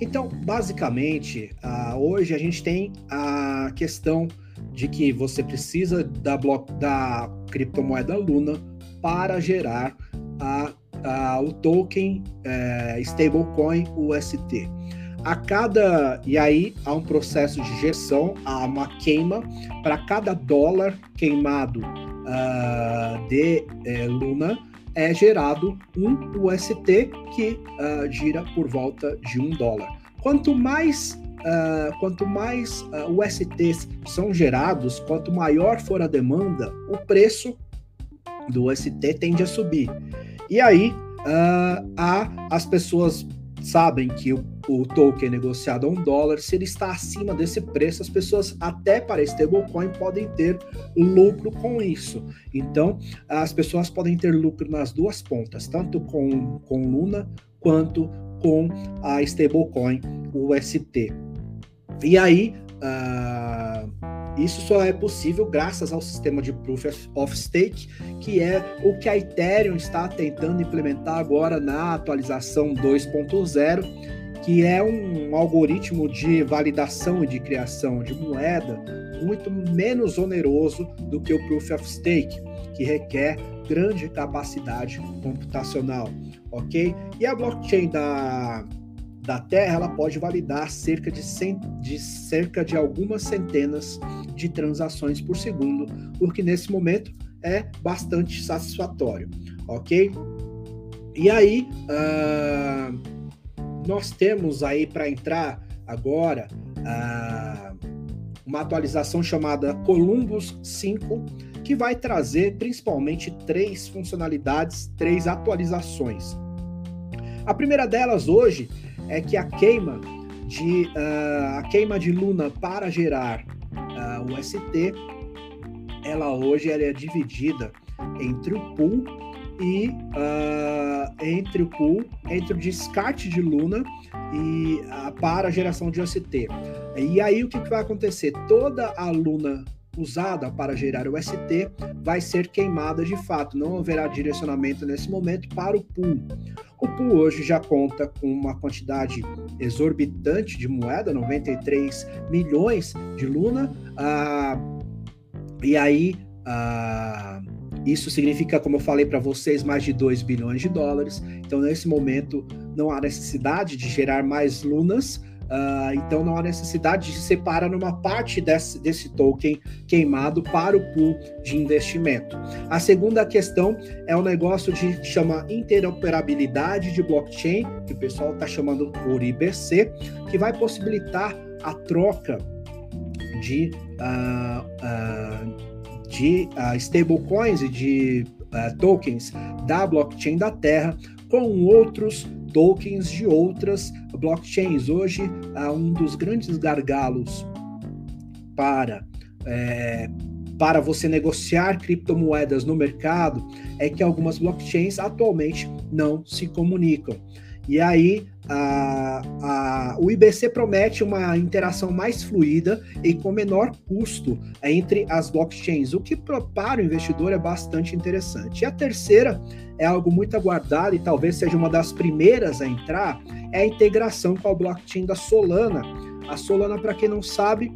Então, 0.01 0.29
basicamente, 0.29 1.51
uh, 1.61 1.97
hoje 1.97 2.33
a 2.33 2.37
gente 2.37 2.63
tem 2.63 2.93
a 3.09 3.71
questão 3.75 4.29
de 4.79 4.87
que 4.87 5.11
você 5.11 5.43
precisa 5.43 6.03
da, 6.03 6.37
da 6.37 7.29
criptomoeda 7.51 8.15
Luna 8.15 8.53
para 9.01 9.39
gerar 9.41 9.95
a, 10.39 10.71
a, 11.03 11.41
o 11.41 11.51
token 11.51 12.23
é, 12.45 13.01
stablecoin 13.01 13.85
UST. 13.97 14.69
A 15.25 15.35
cada 15.35 16.21
e 16.25 16.37
aí 16.37 16.73
há 16.85 16.93
um 16.93 17.01
processo 17.01 17.61
de 17.61 17.81
gestão, 17.81 18.35
há 18.45 18.63
uma 18.65 18.87
queima 18.99 19.43
para 19.83 19.97
cada 20.05 20.33
dólar 20.33 20.97
queimado 21.17 21.81
uh, 21.81 23.27
de 23.27 23.65
é, 23.85 24.07
Luna 24.07 24.57
é 24.95 25.13
gerado 25.13 25.77
um 25.97 26.15
UST 26.41 27.11
que 27.35 27.51
uh, 27.51 28.09
gira 28.09 28.45
por 28.55 28.69
volta 28.69 29.17
de 29.17 29.41
um 29.41 29.49
dólar. 29.49 29.89
Quanto 30.21 30.55
mais 30.55 31.19
uh, 31.39 31.99
quanto 31.99 32.25
mais 32.25 32.81
uh, 32.81 32.89
ah, 32.93 33.07
USTs 33.07 33.87
são 34.05 34.33
gerados, 34.33 34.99
quanto 35.01 35.31
maior 35.31 35.79
for 35.79 36.01
a 36.01 36.07
demanda, 36.07 36.73
o 36.89 36.97
preço 36.97 37.57
do 38.49 38.65
UST 38.65 39.13
tende 39.19 39.43
a 39.43 39.47
subir. 39.47 39.89
E 40.49 40.59
aí, 40.59 40.91
uh, 40.91 41.93
as 42.49 42.65
pessoas 42.65 43.25
sabem 43.61 44.07
que 44.07 44.33
o, 44.33 44.43
o, 44.67 44.85
token 44.85 45.29
negociado 45.29 45.85
a 45.85 45.89
um 45.89 45.93
dólar, 45.93 46.39
se 46.39 46.55
ele 46.55 46.63
está 46.63 46.91
acima 46.91 47.33
desse 47.33 47.61
preço, 47.61 48.01
as 48.01 48.09
pessoas 48.09 48.55
até 48.59 49.01
para 49.01 49.21
stablecoin 49.23 49.89
podem 49.89 50.27
ter 50.29 50.57
lucro 50.95 51.51
com 51.51 51.81
isso. 51.81 52.23
Então, 52.53 52.97
as 53.27 53.53
pessoas 53.53 53.89
podem 53.89 54.17
ter 54.17 54.33
lucro 54.33 54.69
nas 54.69 54.91
duas 54.91 55.21
pontas, 55.21 55.67
tanto 55.67 55.99
com, 56.01 56.59
com 56.59 56.87
Luna 56.87 57.29
quanto 57.59 58.09
com 58.41 58.69
a 59.03 59.21
stablecoin 59.21 60.01
UST. 60.33 61.28
E 62.03 62.17
aí, 62.17 62.55
uh, 62.75 64.39
isso 64.39 64.61
só 64.61 64.83
é 64.83 64.93
possível 64.93 65.45
graças 65.45 65.91
ao 65.91 66.01
sistema 66.01 66.41
de 66.41 66.53
Proof 66.53 66.85
of 67.15 67.37
Stake, 67.37 67.89
que 68.21 68.41
é 68.41 68.63
o 68.83 68.97
que 68.97 69.09
a 69.09 69.17
Ethereum 69.17 69.75
está 69.75 70.07
tentando 70.07 70.61
implementar 70.61 71.17
agora 71.17 71.59
na 71.59 71.95
atualização 71.95 72.73
2.0, 72.73 73.83
que 74.43 74.63
é 74.63 74.81
um 74.81 75.35
algoritmo 75.35 76.07
de 76.07 76.43
validação 76.43 77.23
e 77.23 77.27
de 77.27 77.39
criação 77.39 78.01
de 78.01 78.13
moeda 78.13 78.81
muito 79.21 79.51
menos 79.51 80.17
oneroso 80.17 80.85
do 81.09 81.19
que 81.19 81.33
o 81.33 81.47
Proof 81.47 81.71
of 81.71 81.87
Stake, 81.87 82.41
que 82.75 82.83
requer 82.83 83.37
grande 83.67 84.09
capacidade 84.09 84.97
computacional, 85.21 86.09
ok? 86.51 86.95
E 87.19 87.25
a 87.25 87.35
blockchain 87.35 87.89
da, 87.89 88.65
da 89.29 89.39
Terra 89.39 89.75
ela 89.75 89.89
pode 89.89 90.17
validar 90.17 90.71
cerca 90.71 91.11
de, 91.11 91.21
cent, 91.21 91.59
de 91.81 91.99
cerca 91.99 92.65
de 92.65 92.75
algumas 92.75 93.21
centenas 93.21 93.99
de 94.33 94.49
transações 94.49 95.21
por 95.21 95.37
segundo, 95.37 95.85
o 96.19 96.31
que 96.31 96.41
nesse 96.41 96.71
momento 96.71 97.13
é 97.43 97.67
bastante 97.83 98.41
satisfatório, 98.41 99.29
ok? 99.67 100.11
E 101.15 101.29
aí, 101.29 101.69
uh, 101.83 102.99
nós 103.87 104.09
temos 104.09 104.63
aí 104.63 104.87
para 104.87 105.07
entrar 105.07 105.63
agora 105.85 106.47
uh, 106.79 107.77
uma 108.47 108.61
atualização 108.61 109.21
chamada 109.21 109.75
Columbus 109.85 110.57
5, 110.63 111.23
que 111.63 111.75
vai 111.75 111.95
trazer 111.95 112.55
principalmente 112.55 113.29
três 113.45 113.87
funcionalidades, 113.87 114.91
três 114.97 115.27
atualizações. 115.27 116.35
A 117.45 117.53
primeira 117.53 117.85
delas 117.85 118.27
hoje 118.27 118.67
é 119.09 119.21
que 119.21 119.35
a 119.35 119.43
queima 119.45 119.99
de, 120.47 120.85
uh, 120.85 121.59
a 121.59 121.63
queima 121.69 121.99
de 121.99 122.11
Luna 122.11 122.49
para 122.49 122.89
gerar 122.89 123.45
uh, 123.73 124.33
o 124.33 124.43
ST, 124.43 124.93
ela 126.03 126.33
hoje 126.33 126.71
ela 126.71 126.83
é 126.83 126.93
dividida 126.93 127.71
entre 128.19 128.53
o 128.53 128.75
pool 128.75 129.03
e 129.61 129.89
uh, 129.89 131.23
entre 131.23 131.63
o 131.63 131.67
pool, 131.67 132.05
entre 132.29 132.53
o 132.53 132.57
descarte 132.57 133.27
de 133.29 133.41
Luna 133.41 133.83
e 134.33 134.81
uh, 134.85 135.11
para 135.19 135.49
a 135.49 135.51
geração 135.51 135.91
de 135.91 136.01
OST. 136.01 136.47
E 136.97 137.21
aí 137.21 137.43
o 137.43 137.49
que, 137.49 137.59
que 137.59 137.69
vai 137.69 137.81
acontecer? 137.81 138.31
Toda 138.47 138.93
a 138.97 139.11
Luna 139.11 139.65
usada 139.97 140.49
para 140.49 140.75
gerar 140.75 141.07
o 141.07 141.21
ST 141.21 141.69
vai 142.03 142.21
ser 142.21 142.47
queimada 142.47 143.03
de 143.03 143.17
fato, 143.25 143.57
não 143.57 143.77
haverá 143.77 144.07
direcionamento 144.07 144.85
nesse 144.85 145.09
momento 145.09 145.49
para 145.49 145.75
o 145.75 145.83
pool. 145.83 146.19
Pool 146.87 147.17
hoje 147.17 147.43
já 147.43 147.59
conta 147.59 148.07
com 148.07 148.31
uma 148.31 148.55
quantidade 148.59 149.21
exorbitante 149.59 150.57
de 150.57 150.67
moeda, 150.67 151.13
93 151.13 152.07
milhões 152.29 152.93
de 153.17 153.25
Luna, 153.25 153.71
uh, 153.91 154.79
e 155.61 155.75
aí 155.75 156.15
uh, 156.47 157.59
isso 157.85 158.09
significa, 158.09 158.59
como 158.59 158.75
eu 158.75 158.79
falei 158.79 159.05
para 159.05 159.19
vocês, 159.19 159.63
mais 159.63 159.83
de 159.83 159.93
2 159.93 160.21
bilhões 160.21 160.61
de 160.61 160.69
dólares. 160.69 161.23
Então, 161.45 161.59
nesse 161.59 161.87
momento, 161.87 162.45
não 162.75 162.91
há 162.91 162.99
necessidade 162.99 163.77
de 163.77 163.87
gerar 163.87 164.23
mais 164.23 164.63
lunas. 164.63 165.23
Uh, 165.49 165.95
então, 165.95 166.23
não 166.23 166.37
há 166.37 166.43
necessidade 166.43 167.11
de 167.11 167.17
separar 167.17 167.69
numa 167.69 167.91
parte 167.91 168.39
desse, 168.39 168.79
desse 168.79 169.09
token 169.09 169.59
queimado 169.87 170.43
para 170.43 170.77
o 170.77 170.93
pool 170.93 171.17
de 171.43 171.57
investimento. 171.57 172.37
A 172.69 172.79
segunda 172.79 173.25
questão 173.25 173.75
é 174.05 174.15
o 174.15 174.19
um 174.19 174.21
negócio 174.21 174.71
de 174.71 175.03
chama 175.03 175.45
interoperabilidade 175.49 176.93
de 176.93 177.01
blockchain, 177.01 177.65
que 177.87 177.93
o 177.93 177.97
pessoal 177.97 178.33
está 178.33 178.45
chamando 178.45 178.91
por 178.91 179.23
IBC, 179.23 179.91
que 180.29 180.37
vai 180.37 180.53
possibilitar 180.53 181.35
a 181.63 181.73
troca 181.73 182.37
de 183.41 183.71
uh, 183.99 184.65
uh, 184.85 185.79
de 186.07 186.49
stablecoins 186.77 187.61
e 187.61 187.69
de 187.69 188.25
tokens 188.79 189.31
da 189.67 189.85
blockchain 189.85 190.37
da 190.37 190.49
Terra 190.49 190.97
com 191.29 191.65
outros 191.65 192.27
tokens 192.51 193.09
de 193.09 193.25
outras 193.25 193.91
blockchains. 194.17 194.89
Hoje, 194.89 195.23
uh, 195.23 195.71
um 195.71 195.93
dos 195.93 196.15
grandes 196.15 196.57
gargalos 196.57 197.45
para 198.55 199.05
é, 199.45 200.09
para 200.57 200.81
você 200.81 201.07
negociar 201.07 201.77
criptomoedas 201.77 202.65
no 202.65 202.75
mercado 202.75 203.47
é 203.79 203.89
que 203.89 204.03
algumas 204.03 204.37
blockchains 204.37 204.99
atualmente 204.99 205.69
não 205.89 206.23
se 206.25 206.47
comunicam. 206.47 207.15
E 207.67 207.79
aí 207.79 208.27
a, 208.49 209.21
a, 209.43 209.97
o 209.99 210.09
IBC 210.09 210.49
promete 210.49 211.03
uma 211.03 211.37
interação 211.37 211.91
mais 211.91 212.23
fluida 212.23 212.83
e 213.03 213.13
com 213.13 213.31
menor 213.31 213.71
custo 213.87 214.39
entre 214.63 215.05
as 215.09 215.29
blockchains, 215.29 215.93
o 215.93 215.99
que 215.99 216.15
para 216.15 216.79
o 216.79 216.81
investidor 216.81 217.31
é 217.31 217.37
bastante 217.37 217.95
interessante. 217.95 218.63
E 218.63 218.65
a 218.65 218.71
terceira 218.71 219.39
é 219.77 219.85
algo 219.85 220.11
muito 220.11 220.35
aguardado 220.35 220.95
e 220.95 220.99
talvez 220.99 221.35
seja 221.35 221.55
uma 221.55 221.69
das 221.69 221.93
primeiras 221.93 222.61
a 222.61 222.67
entrar, 222.67 223.21
é 223.53 223.61
a 223.61 223.65
integração 223.65 224.35
com 224.35 224.49
a 224.49 224.55
blockchain 224.55 225.05
da 225.05 225.15
Solana. 225.15 225.83
A 226.27 226.35
Solana, 226.35 226.77
para 226.79 226.93
quem 226.93 227.07
não 227.07 227.21
sabe, 227.21 227.71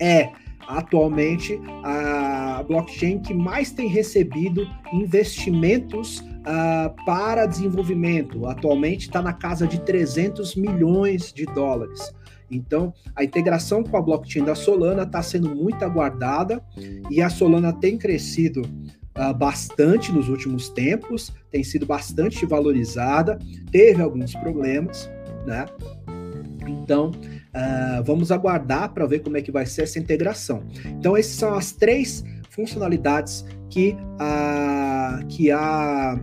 é 0.00 0.30
atualmente 0.68 1.58
a 1.82 2.62
blockchain 2.68 3.20
que 3.20 3.32
mais 3.32 3.72
tem 3.72 3.88
recebido 3.88 4.68
investimentos 4.92 6.20
uh, 6.20 7.04
para 7.06 7.46
desenvolvimento. 7.46 8.46
Atualmente 8.46 9.06
está 9.06 9.22
na 9.22 9.32
casa 9.32 9.66
de 9.66 9.80
300 9.80 10.54
milhões 10.54 11.32
de 11.32 11.46
dólares. 11.46 12.14
Então, 12.50 12.92
a 13.16 13.24
integração 13.24 13.82
com 13.82 13.96
a 13.96 14.02
blockchain 14.02 14.44
da 14.44 14.54
Solana 14.54 15.02
está 15.02 15.22
sendo 15.22 15.54
muito 15.54 15.82
aguardada 15.84 16.62
e 17.10 17.20
a 17.20 17.28
Solana 17.28 17.72
tem 17.72 17.98
crescido 17.98 18.62
uh, 18.62 19.34
bastante 19.34 20.12
nos 20.12 20.28
últimos 20.28 20.68
tempos, 20.68 21.32
tem 21.50 21.64
sido 21.64 21.86
bastante 21.86 22.44
valorizada, 22.46 23.38
teve 23.70 24.02
alguns 24.02 24.34
problemas, 24.34 25.10
né? 25.46 25.66
Então, 26.66 27.10
uh, 27.58 28.04
vamos 28.04 28.30
aguardar 28.30 28.92
para 28.92 29.04
ver 29.06 29.20
como 29.20 29.36
é 29.36 29.42
que 29.42 29.50
vai 29.50 29.66
ser 29.66 29.82
essa 29.82 29.98
integração. 29.98 30.62
Então, 30.84 31.16
essas 31.16 31.32
são 31.32 31.54
as 31.54 31.72
três 31.72 32.24
funcionalidades 32.50 33.44
que 33.68 33.96
a, 34.18 35.20
que 35.28 35.50
a 35.50 36.18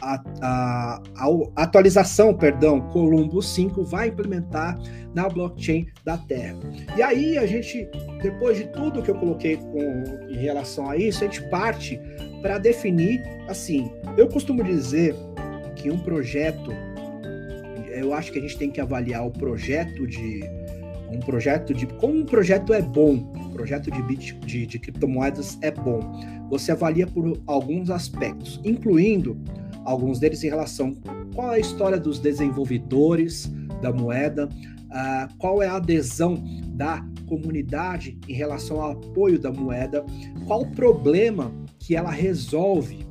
a, 0.00 0.22
a, 0.40 1.02
a, 1.16 1.62
atualização, 1.62 2.32
perdão, 2.34 2.80
Columbo 2.92 3.42
5 3.42 3.82
vai 3.84 4.08
implementar 4.08 4.78
na 5.14 5.28
blockchain 5.28 5.86
da 6.04 6.16
Terra. 6.16 6.56
E 6.96 7.02
aí 7.02 7.38
a 7.38 7.46
gente, 7.46 7.88
depois 8.22 8.56
de 8.56 8.68
tudo 8.68 9.02
que 9.02 9.10
eu 9.10 9.14
coloquei 9.14 9.56
com, 9.56 10.28
em 10.28 10.36
relação 10.36 10.88
a 10.88 10.96
isso, 10.96 11.24
a 11.24 11.26
gente 11.26 11.42
parte 11.48 12.00
para 12.42 12.58
definir, 12.58 13.20
assim, 13.48 13.90
eu 14.16 14.28
costumo 14.28 14.62
dizer 14.62 15.14
que 15.74 15.90
um 15.90 15.98
projeto, 15.98 16.72
eu 17.90 18.14
acho 18.14 18.32
que 18.32 18.38
a 18.38 18.42
gente 18.42 18.56
tem 18.56 18.70
que 18.70 18.80
avaliar 18.80 19.26
o 19.26 19.30
projeto 19.30 20.06
de 20.06 20.40
um 21.10 21.18
projeto 21.20 21.72
de 21.72 21.86
como 21.86 22.18
um 22.18 22.24
projeto 22.24 22.72
é 22.72 22.82
bom, 22.82 23.32
um 23.34 23.50
projeto 23.50 23.90
de, 23.90 24.02
bit, 24.02 24.34
de, 24.40 24.66
de 24.66 24.78
criptomoedas 24.78 25.58
é 25.62 25.70
bom. 25.70 26.00
Você 26.50 26.72
avalia 26.72 27.06
por 27.06 27.40
alguns 27.46 27.90
aspectos, 27.90 28.60
incluindo 28.64 29.36
alguns 29.84 30.18
deles 30.18 30.44
em 30.44 30.48
relação 30.48 30.94
qual 31.34 31.52
é 31.52 31.56
a 31.56 31.58
história 31.58 31.98
dos 31.98 32.18
desenvolvedores 32.18 33.50
da 33.80 33.92
moeda, 33.92 34.46
uh, 34.46 35.38
qual 35.38 35.62
é 35.62 35.68
a 35.68 35.76
adesão 35.76 36.34
da 36.68 37.04
comunidade 37.26 38.18
em 38.26 38.34
relação 38.34 38.80
ao 38.80 38.92
apoio 38.92 39.38
da 39.38 39.52
moeda, 39.52 40.04
qual 40.46 40.62
o 40.62 40.70
problema 40.72 41.52
que 41.78 41.94
ela 41.94 42.10
resolve 42.10 43.06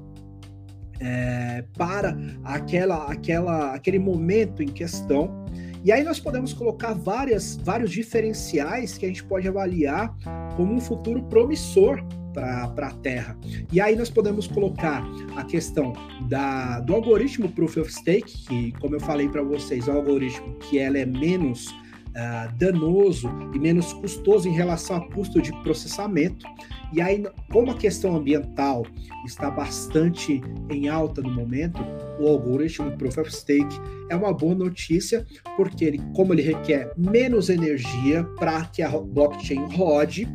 é, 1.00 1.64
para 1.78 2.18
aquela, 2.44 3.12
aquela, 3.12 3.74
aquele 3.74 4.00
momento 4.00 4.64
em 4.64 4.68
questão. 4.68 5.46
E 5.84 5.92
aí 5.92 6.04
nós 6.04 6.20
podemos 6.20 6.54
colocar 6.54 6.94
várias, 6.94 7.58
vários 7.58 7.92
diferenciais 7.92 8.98
que 8.98 9.06
a 9.06 9.10
gente 9.10 9.24
pode 9.24 9.48
avaliar 9.48 10.16
como 10.56 10.74
um 10.74 10.80
futuro 10.80 11.24
promissor 11.24 12.04
para 12.34 12.88
a 12.88 12.92
Terra. 12.92 13.36
E 13.72 13.82
aí 13.82 13.96
nós 13.96 14.10
podemos 14.10 14.48
colocar 14.48 15.04
a 15.36 15.44
questão 15.44 15.94
da, 16.30 16.80
do 16.82 16.94
algoritmo 16.94 17.50
Proof 17.50 17.78
of 17.78 17.92
Stake, 17.92 18.46
que, 18.46 18.72
como 18.74 18.96
eu 18.96 19.00
falei 19.00 19.28
para 19.28 19.42
vocês, 19.42 19.88
é 19.88 19.92
um 19.92 19.98
algoritmo 19.98 20.54
que 20.60 20.78
ela 20.78 21.00
é 21.00 21.06
menos 21.06 21.74
uh, 22.18 22.52
danoso 22.58 23.30
e 23.54 23.60
menos 23.60 23.94
custoso 23.94 24.48
em 24.48 24.54
relação 24.54 24.98
ao 24.98 25.10
custo 25.10 25.42
de 25.42 25.52
processamento. 25.62 26.46
E 26.92 27.02
aí, 27.02 27.24
como 27.52 27.72
a 27.72 27.76
questão 27.76 28.16
ambiental 28.16 28.86
está 29.26 29.52
bastante 29.52 30.42
em 30.70 30.88
alta 30.88 31.22
no 31.22 31.30
momento, 31.30 31.82
o 32.20 32.28
algoritmo 32.28 32.98
Proof 32.98 33.18
of 33.20 33.34
Stake 33.34 33.80
é 34.10 34.16
uma 34.16 34.34
boa 34.34 34.56
notícia, 34.56 35.26
porque 35.58 35.84
ele, 35.86 36.02
como 36.16 36.34
ele 36.34 36.42
requer 36.42 36.94
menos 36.98 37.50
energia 37.50 38.24
para 38.40 38.66
que 38.66 38.82
a 38.82 38.90
blockchain 38.90 39.66
rode, 39.76 40.28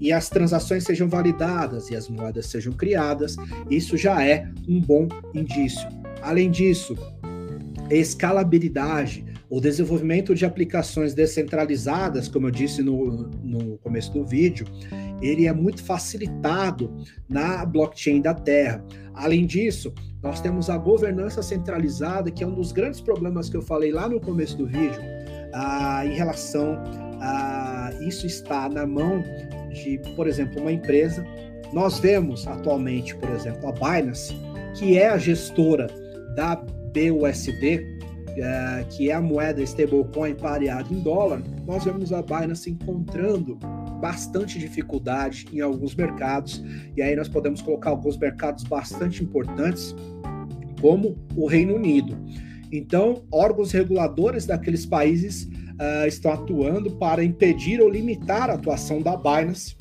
e 0.00 0.12
as 0.12 0.30
transações 0.30 0.84
sejam 0.84 1.08
validadas 1.08 1.90
e 1.90 1.96
as 1.96 2.08
moedas 2.08 2.46
sejam 2.46 2.72
criadas, 2.72 3.36
isso 3.68 3.98
já 3.98 4.24
é 4.24 4.48
um 4.66 4.80
bom 4.80 5.06
indício. 5.34 5.86
Além 6.22 6.50
disso, 6.50 6.96
escalabilidade, 7.90 9.24
o 9.50 9.60
desenvolvimento 9.60 10.32
de 10.32 10.46
aplicações 10.46 11.12
descentralizadas, 11.12 12.28
como 12.28 12.46
eu 12.46 12.50
disse 12.52 12.82
no, 12.82 13.28
no 13.42 13.76
começo 13.78 14.12
do 14.12 14.24
vídeo, 14.24 14.64
ele 15.20 15.46
é 15.46 15.52
muito 15.52 15.82
facilitado 15.82 16.94
na 17.28 17.66
blockchain 17.66 18.20
da 18.20 18.32
Terra. 18.32 18.84
Além 19.12 19.44
disso, 19.44 19.92
nós 20.22 20.40
temos 20.40 20.70
a 20.70 20.78
governança 20.78 21.42
centralizada, 21.42 22.30
que 22.30 22.44
é 22.44 22.46
um 22.46 22.54
dos 22.54 22.70
grandes 22.70 23.00
problemas 23.00 23.50
que 23.50 23.56
eu 23.56 23.62
falei 23.62 23.90
lá 23.90 24.08
no 24.08 24.20
começo 24.20 24.56
do 24.56 24.66
vídeo, 24.66 25.00
ah, 25.52 26.06
em 26.06 26.14
relação 26.14 26.78
a 27.20 27.90
isso 28.06 28.26
está 28.26 28.68
na 28.68 28.86
mão 28.86 29.22
de, 29.72 30.00
por 30.14 30.28
exemplo, 30.28 30.60
uma 30.60 30.70
empresa. 30.70 31.24
Nós 31.72 31.98
vemos 31.98 32.46
atualmente, 32.46 33.16
por 33.16 33.30
exemplo, 33.30 33.68
a 33.68 33.72
Binance, 33.72 34.32
que 34.76 34.96
é 34.96 35.08
a 35.08 35.18
gestora 35.18 35.88
da 36.36 36.54
BUSD, 36.54 37.99
é, 38.36 38.84
que 38.90 39.10
é 39.10 39.14
a 39.14 39.20
moeda 39.20 39.62
stablecoin 39.62 40.34
pareada 40.34 40.92
em 40.92 41.00
dólar, 41.00 41.42
nós 41.66 41.84
vemos 41.84 42.12
a 42.12 42.22
Binance 42.22 42.70
encontrando 42.70 43.58
bastante 44.00 44.58
dificuldade 44.58 45.46
em 45.52 45.60
alguns 45.60 45.94
mercados, 45.94 46.62
e 46.96 47.02
aí 47.02 47.14
nós 47.14 47.28
podemos 47.28 47.60
colocar 47.60 47.90
alguns 47.90 48.16
mercados 48.16 48.64
bastante 48.64 49.22
importantes, 49.22 49.94
como 50.80 51.16
o 51.36 51.46
Reino 51.46 51.74
Unido. 51.74 52.16
Então, 52.72 53.24
órgãos 53.32 53.72
reguladores 53.72 54.46
daqueles 54.46 54.86
países 54.86 55.44
uh, 55.44 56.06
estão 56.06 56.32
atuando 56.32 56.92
para 56.92 57.24
impedir 57.24 57.80
ou 57.80 57.88
limitar 57.88 58.48
a 58.48 58.54
atuação 58.54 59.02
da 59.02 59.16
Binance. 59.16 59.76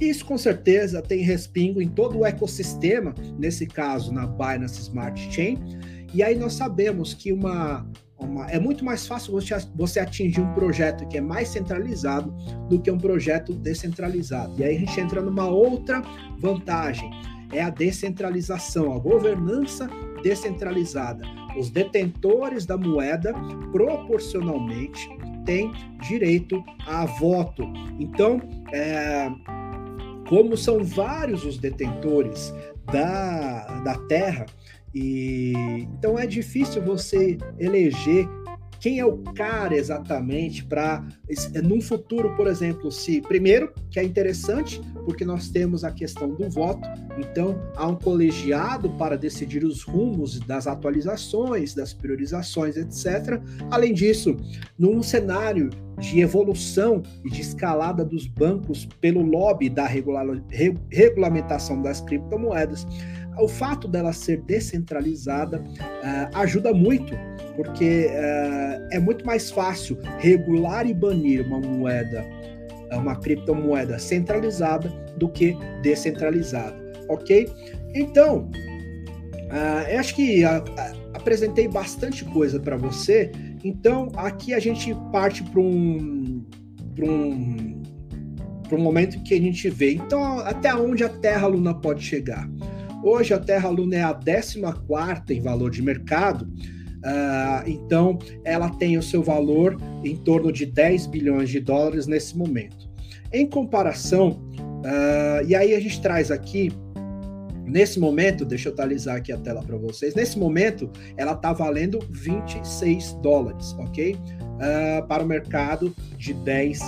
Isso 0.00 0.24
com 0.24 0.36
certeza 0.36 1.00
tem 1.00 1.20
respingo 1.22 1.80
em 1.80 1.88
todo 1.88 2.18
o 2.18 2.26
ecossistema, 2.26 3.14
nesse 3.38 3.66
caso 3.66 4.12
na 4.12 4.26
Binance 4.26 4.80
Smart 4.80 5.20
Chain, 5.32 5.58
e 6.14 6.22
aí 6.22 6.34
nós 6.34 6.54
sabemos 6.54 7.14
que 7.14 7.32
uma, 7.32 7.86
uma, 8.18 8.50
é 8.50 8.58
muito 8.58 8.84
mais 8.84 9.06
fácil 9.06 9.32
você, 9.32 9.54
você 9.74 10.00
atingir 10.00 10.40
um 10.40 10.52
projeto 10.54 11.06
que 11.08 11.18
é 11.18 11.20
mais 11.20 11.48
centralizado 11.48 12.30
do 12.68 12.80
que 12.80 12.90
um 12.90 12.98
projeto 12.98 13.52
descentralizado. 13.52 14.54
E 14.58 14.64
aí 14.64 14.76
a 14.76 14.78
gente 14.78 15.00
entra 15.00 15.20
numa 15.20 15.46
outra 15.46 16.02
vantagem, 16.38 17.10
é 17.52 17.62
a 17.62 17.70
descentralização, 17.70 18.94
a 18.94 18.98
governança 18.98 19.88
descentralizada. 20.22 21.24
Os 21.58 21.70
detentores 21.70 22.64
da 22.64 22.78
moeda 22.78 23.34
proporcionalmente 23.70 25.08
têm 25.44 25.72
direito 26.08 26.62
a 26.86 27.04
voto. 27.04 27.64
Então, 27.98 28.40
é, 28.72 29.28
como 30.28 30.56
são 30.56 30.82
vários 30.82 31.44
os 31.44 31.58
detentores 31.58 32.54
da, 32.90 33.80
da 33.80 33.94
terra, 34.08 34.46
e 34.94 35.52
então 35.98 36.18
é 36.18 36.26
difícil 36.26 36.82
você 36.82 37.38
eleger 37.58 38.28
quem 38.82 38.98
é 38.98 39.06
o 39.06 39.18
cara 39.18 39.76
exatamente 39.76 40.64
para 40.64 41.06
num 41.62 41.80
futuro, 41.80 42.34
por 42.34 42.48
exemplo, 42.48 42.90
se 42.90 43.20
primeiro 43.20 43.72
que 43.88 44.00
é 44.00 44.02
interessante 44.02 44.80
porque 45.04 45.24
nós 45.24 45.48
temos 45.48 45.84
a 45.84 45.92
questão 45.92 46.34
do 46.34 46.50
voto, 46.50 46.88
então 47.16 47.62
há 47.76 47.86
um 47.86 47.94
colegiado 47.94 48.90
para 48.94 49.16
decidir 49.16 49.64
os 49.64 49.84
rumos 49.84 50.40
das 50.40 50.66
atualizações, 50.66 51.74
das 51.74 51.94
priorizações, 51.94 52.76
etc. 52.76 53.40
Além 53.70 53.94
disso, 53.94 54.36
num 54.76 55.00
cenário 55.00 55.70
de 56.00 56.18
evolução 56.18 57.04
e 57.24 57.30
de 57.30 57.40
escalada 57.40 58.04
dos 58.04 58.26
bancos 58.26 58.84
pelo 59.00 59.22
lobby 59.22 59.70
da 59.70 59.86
regula 59.86 60.22
regulamentação 60.90 61.80
das 61.80 62.00
criptomoedas, 62.00 62.84
o 63.38 63.48
fato 63.48 63.88
dela 63.88 64.12
ser 64.12 64.42
descentralizada 64.42 65.58
uh, 65.60 66.36
ajuda 66.38 66.72
muito, 66.72 67.14
porque 67.56 68.06
uh, 68.08 68.88
é 68.90 68.98
muito 68.98 69.24
mais 69.24 69.50
fácil 69.50 69.98
regular 70.18 70.86
e 70.86 70.94
banir 70.94 71.46
uma 71.46 71.58
moeda, 71.60 72.24
uma 72.92 73.16
criptomoeda 73.16 73.98
centralizada 73.98 74.88
do 75.16 75.28
que 75.28 75.56
descentralizada, 75.82 76.76
ok? 77.08 77.48
Então, 77.94 78.50
uh, 79.50 79.90
eu 79.90 80.00
acho 80.00 80.14
que 80.14 80.44
apresentei 81.14 81.68
bastante 81.68 82.24
coisa 82.24 82.58
para 82.58 82.76
você. 82.76 83.30
Então, 83.64 84.08
aqui 84.16 84.52
a 84.52 84.58
gente 84.58 84.94
parte 85.12 85.42
para 85.42 85.60
um, 85.60 86.44
um, 86.98 87.82
um 88.72 88.78
momento 88.78 89.22
que 89.22 89.34
a 89.34 89.40
gente 89.40 89.70
vê. 89.70 89.94
Então, 89.94 90.40
até 90.40 90.74
onde 90.74 91.04
a 91.04 91.08
Terra 91.08 91.46
Luna 91.46 91.74
pode 91.74 92.02
chegar? 92.02 92.48
Hoje 93.02 93.34
a 93.34 93.38
Terra 93.38 93.68
Luna 93.68 93.96
é 93.96 94.02
a 94.02 94.14
14 94.14 94.60
em 95.30 95.40
valor 95.40 95.70
de 95.70 95.82
mercado, 95.82 96.44
uh, 96.44 97.66
então 97.66 98.18
ela 98.44 98.70
tem 98.70 98.96
o 98.96 99.02
seu 99.02 99.22
valor 99.22 99.76
em 100.04 100.16
torno 100.16 100.52
de 100.52 100.66
10 100.66 101.06
bilhões 101.06 101.50
de 101.50 101.58
dólares 101.58 102.06
nesse 102.06 102.36
momento. 102.36 102.88
Em 103.32 103.46
comparação, 103.46 104.40
uh, 104.58 105.44
e 105.46 105.54
aí 105.54 105.74
a 105.74 105.80
gente 105.80 106.00
traz 106.00 106.30
aqui 106.30 106.70
Nesse 107.64 107.98
momento, 107.98 108.44
deixa 108.44 108.68
eu 108.68 108.72
atualizar 108.72 109.16
aqui 109.16 109.32
a 109.32 109.38
tela 109.38 109.62
para 109.62 109.76
vocês. 109.76 110.14
Nesse 110.14 110.38
momento, 110.38 110.90
ela 111.16 111.32
está 111.32 111.52
valendo 111.52 112.00
26 112.10 113.14
dólares, 113.22 113.74
ok? 113.78 114.14
Uh, 114.14 115.06
para 115.06 115.22
o 115.22 115.26
mercado 115.26 115.94
de 116.18 116.34
10 116.34 116.80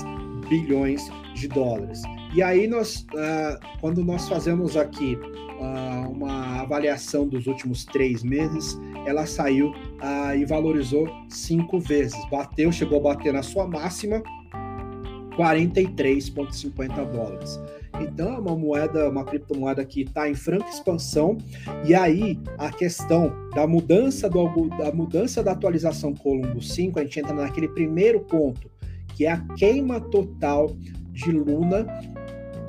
bilhões 0.49 1.09
de 1.35 1.49
dólares. 1.49 2.03
E 2.35 2.43
aí 2.43 2.67
nós, 2.67 3.07
uh, 3.15 3.59
quando 3.81 4.05
nós 4.05 4.29
fazemos 4.29 4.77
aqui 4.77 5.17
uh, 5.59 6.11
uma 6.11 6.61
avaliação 6.61 7.27
dos 7.27 7.47
últimos 7.47 7.85
três 7.85 8.23
meses, 8.23 8.79
ela 9.07 9.27
saiu 9.27 9.69
uh, 9.69 10.37
e 10.37 10.45
valorizou 10.45 11.09
cinco 11.29 11.79
vezes. 11.79 12.19
Bateu, 12.31 12.71
chegou 12.73 12.99
a 12.99 13.15
bater 13.15 13.33
na 13.33 13.43
sua 13.43 13.67
máxima 13.67 14.23
43,50 15.37 17.11
dólares. 17.11 17.61
Então 18.01 18.35
é 18.35 18.39
uma 18.39 18.57
moeda, 18.57 19.09
uma 19.09 19.25
criptomoeda 19.25 19.85
que 19.85 20.03
está 20.03 20.29
em 20.29 20.35
franca 20.35 20.69
expansão. 20.69 21.39
E 21.85 21.95
aí 21.95 22.39
a 22.59 22.71
questão 22.71 23.33
da 23.55 23.67
mudança 23.67 24.29
do, 24.29 24.69
da 24.71 24.93
mudança 24.93 25.43
da 25.43 25.53
atualização 25.53 26.15
Colombo 26.15 26.61
5, 26.61 26.99
a 26.99 27.03
gente 27.03 27.21
entra 27.21 27.35
naquele 27.35 27.69
primeiro 27.69 28.21
ponto, 28.21 28.71
que 29.15 29.27
é 29.27 29.33
a 29.33 29.41
queima 29.57 30.01
total 30.01 30.77
de 31.13 31.31
Luna 31.31 31.87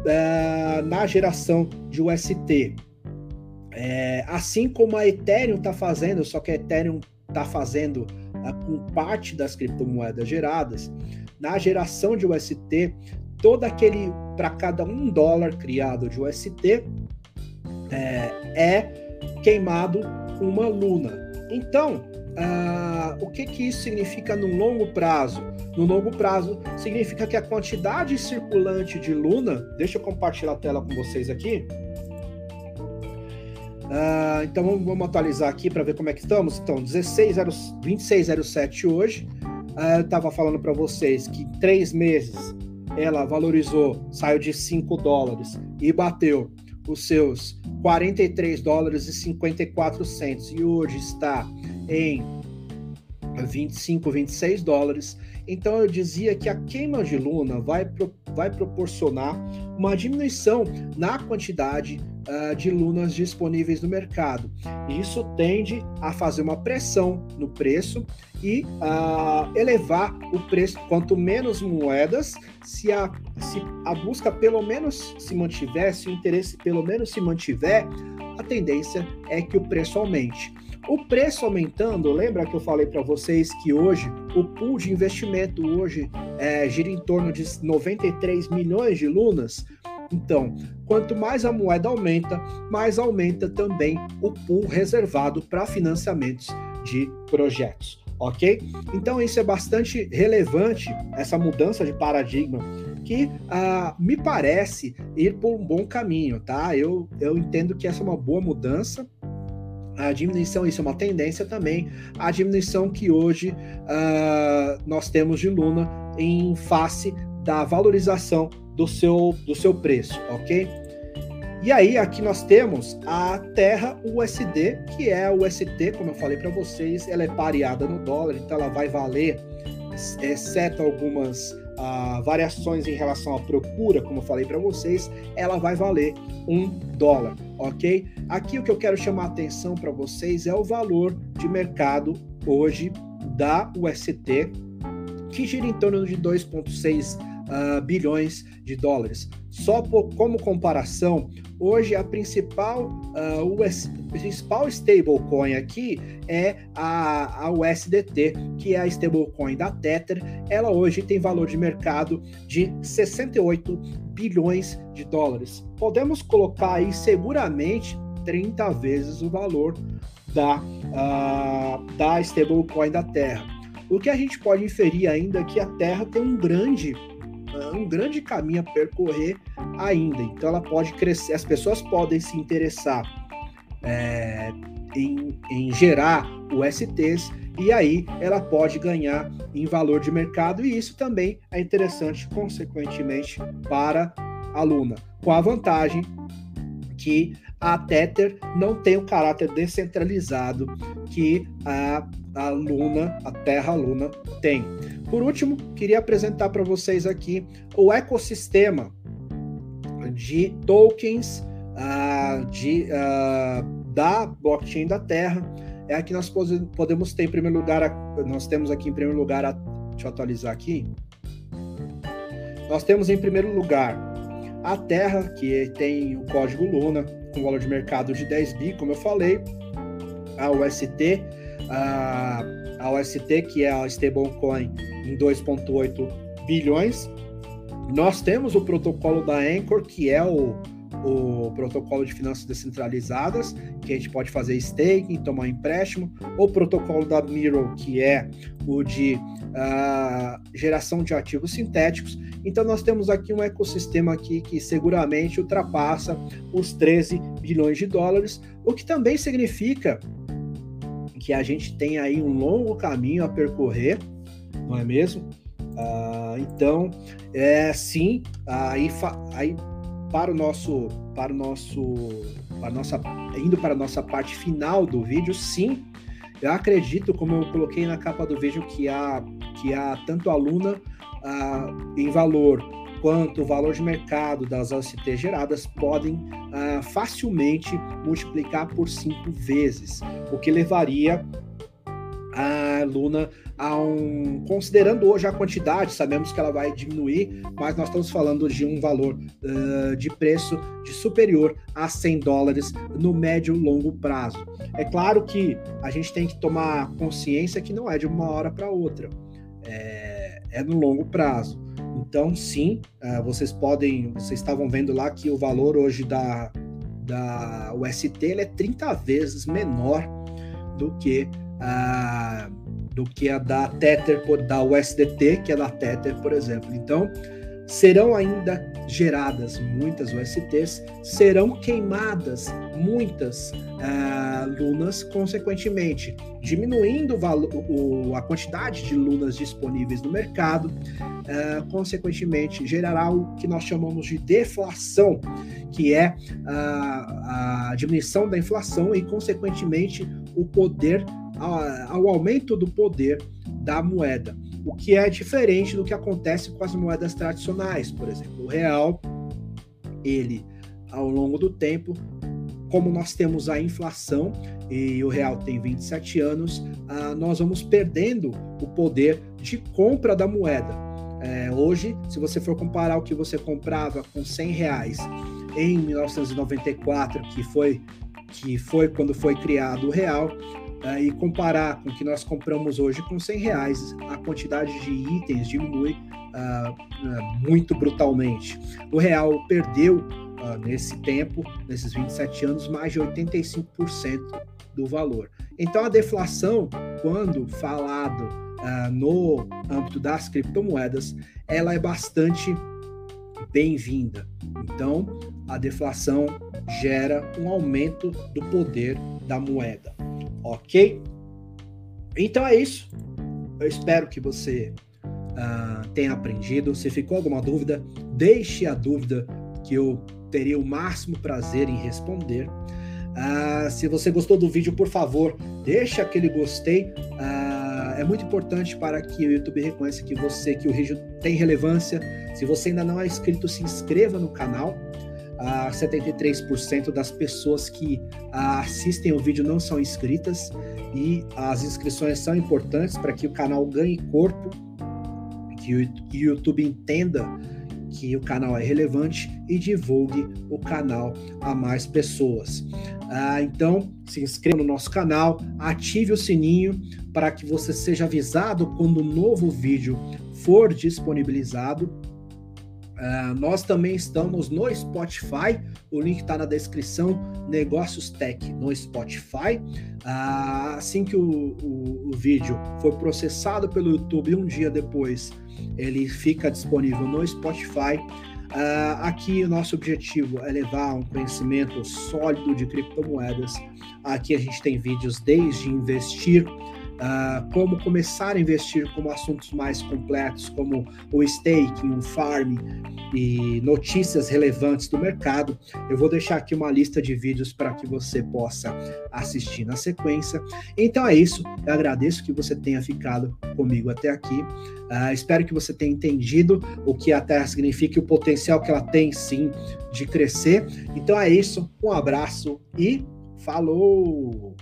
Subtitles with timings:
[0.06, 2.76] uh, na geração de UST.
[3.72, 8.78] É, assim como a Ethereum está fazendo, só que a Ethereum está fazendo uh, com
[8.94, 10.92] parte das criptomoedas geradas,
[11.40, 12.96] na geração de UST,
[13.42, 16.84] todo aquele, para cada um dólar criado de UST,
[17.92, 19.06] é, é
[19.44, 20.00] queimado
[20.40, 21.32] uma luna.
[21.52, 22.04] Então,
[22.38, 25.42] uh, o que, que isso significa no longo prazo?
[25.76, 30.82] No longo prazo, significa que a quantidade circulante de Luna, deixa eu compartilhar a tela
[30.82, 31.68] com vocês aqui.
[33.86, 36.58] Uh, então vamos, vamos, atualizar aqui para ver como é que estamos.
[36.60, 39.28] Então, 2607 hoje.
[39.78, 42.56] Uh, eu estava falando para vocês que em três meses
[42.98, 46.50] ela valorizou, saiu de 5 dólares e bateu
[46.88, 51.48] os seus 43 dólares e 54 centos e hoje está
[51.90, 52.24] em
[53.44, 55.18] 25, 26 dólares.
[55.48, 59.36] Então eu dizia que a queima de luna vai, pro, vai proporcionar
[59.78, 60.64] uma diminuição
[60.98, 64.50] na quantidade uh, de lunas disponíveis no mercado.
[64.90, 68.06] Isso tende a fazer uma pressão no preço
[68.42, 70.80] e uh, elevar o preço.
[70.88, 76.58] Quanto menos moedas, se a, se a busca pelo menos se mantiver, se o interesse
[76.58, 77.86] pelo menos se mantiver,
[78.40, 80.55] a tendência é que o preço aumente.
[80.88, 85.66] O preço aumentando, lembra que eu falei para vocês que hoje o pool de investimento
[85.66, 89.66] hoje é, gira em torno de 93 milhões de lunas?
[90.12, 92.38] Então, quanto mais a moeda aumenta,
[92.70, 96.48] mais aumenta também o pool reservado para financiamentos
[96.84, 98.62] de projetos, ok?
[98.94, 102.60] Então, isso é bastante relevante, essa mudança de paradigma
[103.06, 106.76] que uh, me parece ir por um bom caminho, tá?
[106.76, 109.08] Eu, eu entendo que essa é uma boa mudança.
[109.98, 115.50] A diminuição, isso é uma tendência também, a diminuição que hoje uh, nós temos de
[115.50, 120.68] Luna em face da valorização do seu, do seu preço, ok?
[121.64, 126.38] E aí, aqui nós temos a Terra USD, que é a UST, como eu falei
[126.38, 129.40] para vocês, ela é pareada no dólar, então ela vai valer,
[130.22, 135.76] exceto algumas uh, variações em relação à procura, como eu falei para vocês, ela vai
[135.76, 136.14] valer
[136.48, 138.06] um dólar, ok?
[138.30, 142.14] Aqui o que eu quero chamar a atenção para vocês é o valor de mercado
[142.46, 142.92] hoje
[143.36, 144.52] da UST,
[145.30, 149.30] que gira em torno de 2,6 uh, bilhões de dólares.
[149.50, 151.30] Só por, como comparação,
[151.60, 158.88] hoje a principal, uh, US, principal stablecoin aqui é a, a USDT, que é a
[158.88, 160.22] stablecoin da Tether.
[160.50, 163.78] Ela hoje tem valor de mercado de 68
[164.14, 165.66] bilhões de dólares.
[165.78, 169.74] Podemos colocar aí seguramente 30 vezes o valor
[170.34, 173.46] da, uh, da stablecoin da Terra.
[173.90, 176.96] O que a gente pode inferir ainda é que a Terra tem um grande
[177.76, 179.38] um grande caminho a percorrer
[179.78, 180.22] ainda.
[180.22, 183.04] Então ela pode crescer, as pessoas podem se interessar
[183.84, 184.52] é,
[184.96, 190.96] em, em gerar USTs e aí ela pode ganhar em valor de mercado e isso
[190.96, 194.14] também é interessante, consequentemente, para
[194.54, 196.04] a Luna, com a vantagem
[196.98, 200.66] que a Tether não tem o caráter descentralizado
[201.10, 204.10] que a, a Luna, a Terra Luna,
[204.42, 204.66] tem.
[205.16, 207.48] Por último, queria apresentar para vocês aqui
[207.78, 208.94] o ecossistema
[210.12, 215.42] de tokens uh, de, uh, da blockchain da Terra.
[215.88, 216.30] É aqui nós
[216.76, 217.90] podemos ter em primeiro lugar,
[218.26, 220.86] nós temos aqui em primeiro lugar, a, deixa eu atualizar aqui.
[222.70, 223.98] Nós temos em primeiro lugar
[224.66, 228.92] a Terra, que tem o código Luna, com valor de mercado de 10 bi, como
[228.92, 229.40] eu falei,
[230.38, 231.24] a UST,
[231.70, 232.44] a,
[232.82, 234.76] a UST, que é a stablecoin
[235.06, 236.08] em 2,8
[236.46, 237.10] bilhões.
[237.94, 240.56] Nós temos o protocolo da Anchor, que é o,
[241.04, 247.06] o protocolo de finanças descentralizadas, que a gente pode fazer staking, tomar empréstimo, o protocolo
[247.06, 248.30] da Miro, que é
[248.66, 252.18] o de uh, geração de ativos sintéticos.
[252.44, 256.18] Então nós temos aqui um ecossistema aqui que seguramente ultrapassa
[256.52, 260.00] os 13 bilhões de dólares, o que também significa
[261.20, 263.98] que a gente tem aí um longo caminho a percorrer
[264.68, 265.30] não é mesmo?
[265.78, 266.90] Ah, então,
[267.34, 268.90] é sim, aí,
[269.34, 269.56] aí
[270.12, 271.82] para o nosso, para o nosso,
[272.60, 273.02] para nossa,
[273.38, 275.86] indo para a nossa parte final do vídeo, sim,
[276.42, 279.24] eu acredito, como eu coloquei na capa do vídeo, que há,
[279.62, 280.82] que há tanto aluna
[281.24, 282.64] ah, em valor
[283.02, 286.18] quanto o valor de mercado das OCT geradas podem
[286.54, 290.02] ah, facilmente multiplicar por cinco vezes,
[290.32, 291.26] o que levaria
[292.86, 294.44] Luna a um.
[294.48, 298.80] Considerando hoje a quantidade, sabemos que ela vai diminuir, mas nós estamos falando de um
[298.80, 304.46] valor uh, de preço de superior a 100 dólares no médio e longo prazo.
[304.76, 308.52] É claro que a gente tem que tomar consciência que não é de uma hora
[308.52, 309.10] para outra,
[309.64, 311.60] é, é, no longo prazo.
[311.98, 316.52] Então, sim, uh, vocês podem, vocês estavam vendo lá que o valor hoje da,
[317.06, 320.08] da UST ele é 30 vezes menor
[320.78, 321.28] do que
[321.60, 322.50] a,
[322.96, 326.74] do que a da Tether, da USDT, que é da Tether, por exemplo.
[326.74, 327.12] Então,
[327.68, 338.22] serão ainda geradas muitas USTs, serão queimadas muitas uh, lunas, consequentemente, diminuindo o, o, a
[338.22, 345.20] quantidade de lunas disponíveis no mercado, uh, consequentemente, gerará o que nós chamamos de deflação,
[345.72, 351.04] que é a, a diminuição da inflação e, consequentemente, o poder
[351.38, 356.74] ao aumento do poder da moeda, o que é diferente do que acontece com as
[356.74, 359.00] moedas tradicionais, por exemplo, o real,
[360.04, 360.46] ele
[360.92, 361.94] ao longo do tempo,
[362.70, 364.34] como nós temos a inflação
[364.70, 370.28] e o real tem 27 anos, ah, nós vamos perdendo o poder de compra da
[370.28, 370.74] moeda.
[371.22, 374.98] É, hoje, se você for comparar o que você comprava com 100 reais
[375.56, 377.82] em 1994, que foi
[378.28, 380.30] que foi quando foi criado o real,
[380.86, 384.92] uh, e comparar com o que nós compramos hoje com 100 reais, a quantidade de
[384.92, 388.60] itens diminui uh, uh, muito brutalmente.
[388.92, 390.06] O real perdeu
[390.64, 394.20] nesse tempo, nesses 27 anos, mais de 85%
[394.76, 395.32] do valor.
[395.58, 396.70] Então a deflação,
[397.02, 398.30] quando falado
[398.92, 401.16] no âmbito das criptomoedas,
[401.48, 402.54] ela é bastante
[403.52, 404.28] bem-vinda.
[404.64, 405.08] Então,
[405.48, 406.26] a deflação
[406.82, 409.96] gera um aumento do poder da moeda,
[410.46, 411.02] ok?
[412.18, 412.90] Então é isso.
[413.60, 416.74] Eu espero que você uh, tenha aprendido.
[416.76, 419.26] Se ficou alguma dúvida, deixe a dúvida
[419.66, 420.00] que eu
[420.32, 422.48] teria o máximo prazer em responder.
[422.48, 426.84] Uh, se você gostou do vídeo, por favor, deixe aquele gostei.
[426.84, 431.36] Uh, é muito importante para que o YouTube reconheça que você, que o vídeo tem
[431.36, 432.00] relevância.
[432.36, 434.78] Se você ainda não é inscrito, se inscreva no canal.
[435.46, 440.50] Uh, 73% das pessoas que assistem o vídeo não são inscritas
[440.96, 444.50] e as inscrições são importantes para que o canal ganhe corpo,
[445.60, 447.24] que o YouTube entenda
[447.92, 452.66] que o canal é relevante e divulgue o canal a mais pessoas.
[453.10, 456.82] Ah, então, se inscreva no nosso canal, ative o sininho
[457.14, 459.98] para que você seja avisado quando um novo vídeo
[460.34, 461.90] for disponibilizado
[462.96, 465.60] Uh, nós também estamos no Spotify,
[465.92, 467.20] o link está na descrição.
[467.50, 469.60] Negócios Tech no Spotify.
[470.06, 475.32] Uh, assim que o, o, o, vídeo for processado pelo YouTube, um dia depois
[475.78, 477.98] ele fica disponível no Spotify.
[478.46, 483.54] Uh, aqui o nosso objetivo é levar um conhecimento sólido de criptomoedas.
[484.04, 486.46] Aqui a gente tem vídeos desde investir
[486.96, 492.58] uh, como começar a investir como assuntos mais completos, como o staking, o farm
[493.14, 495.58] e notícias relevantes do mercado.
[495.90, 498.76] Eu vou deixar aqui uma lista de vídeos para que você possa
[499.12, 500.42] assistir na sequência.
[500.78, 501.44] Então é isso.
[501.66, 504.42] Eu agradeço que você tenha ficado comigo até aqui.
[504.42, 508.70] Uh, espero que você tenha entendido o que a Terra significa e o potencial que
[508.70, 509.52] ela tem sim
[509.92, 510.66] de crescer.
[510.96, 511.70] Então é isso.
[511.84, 513.06] Um abraço e
[513.38, 514.56] falou!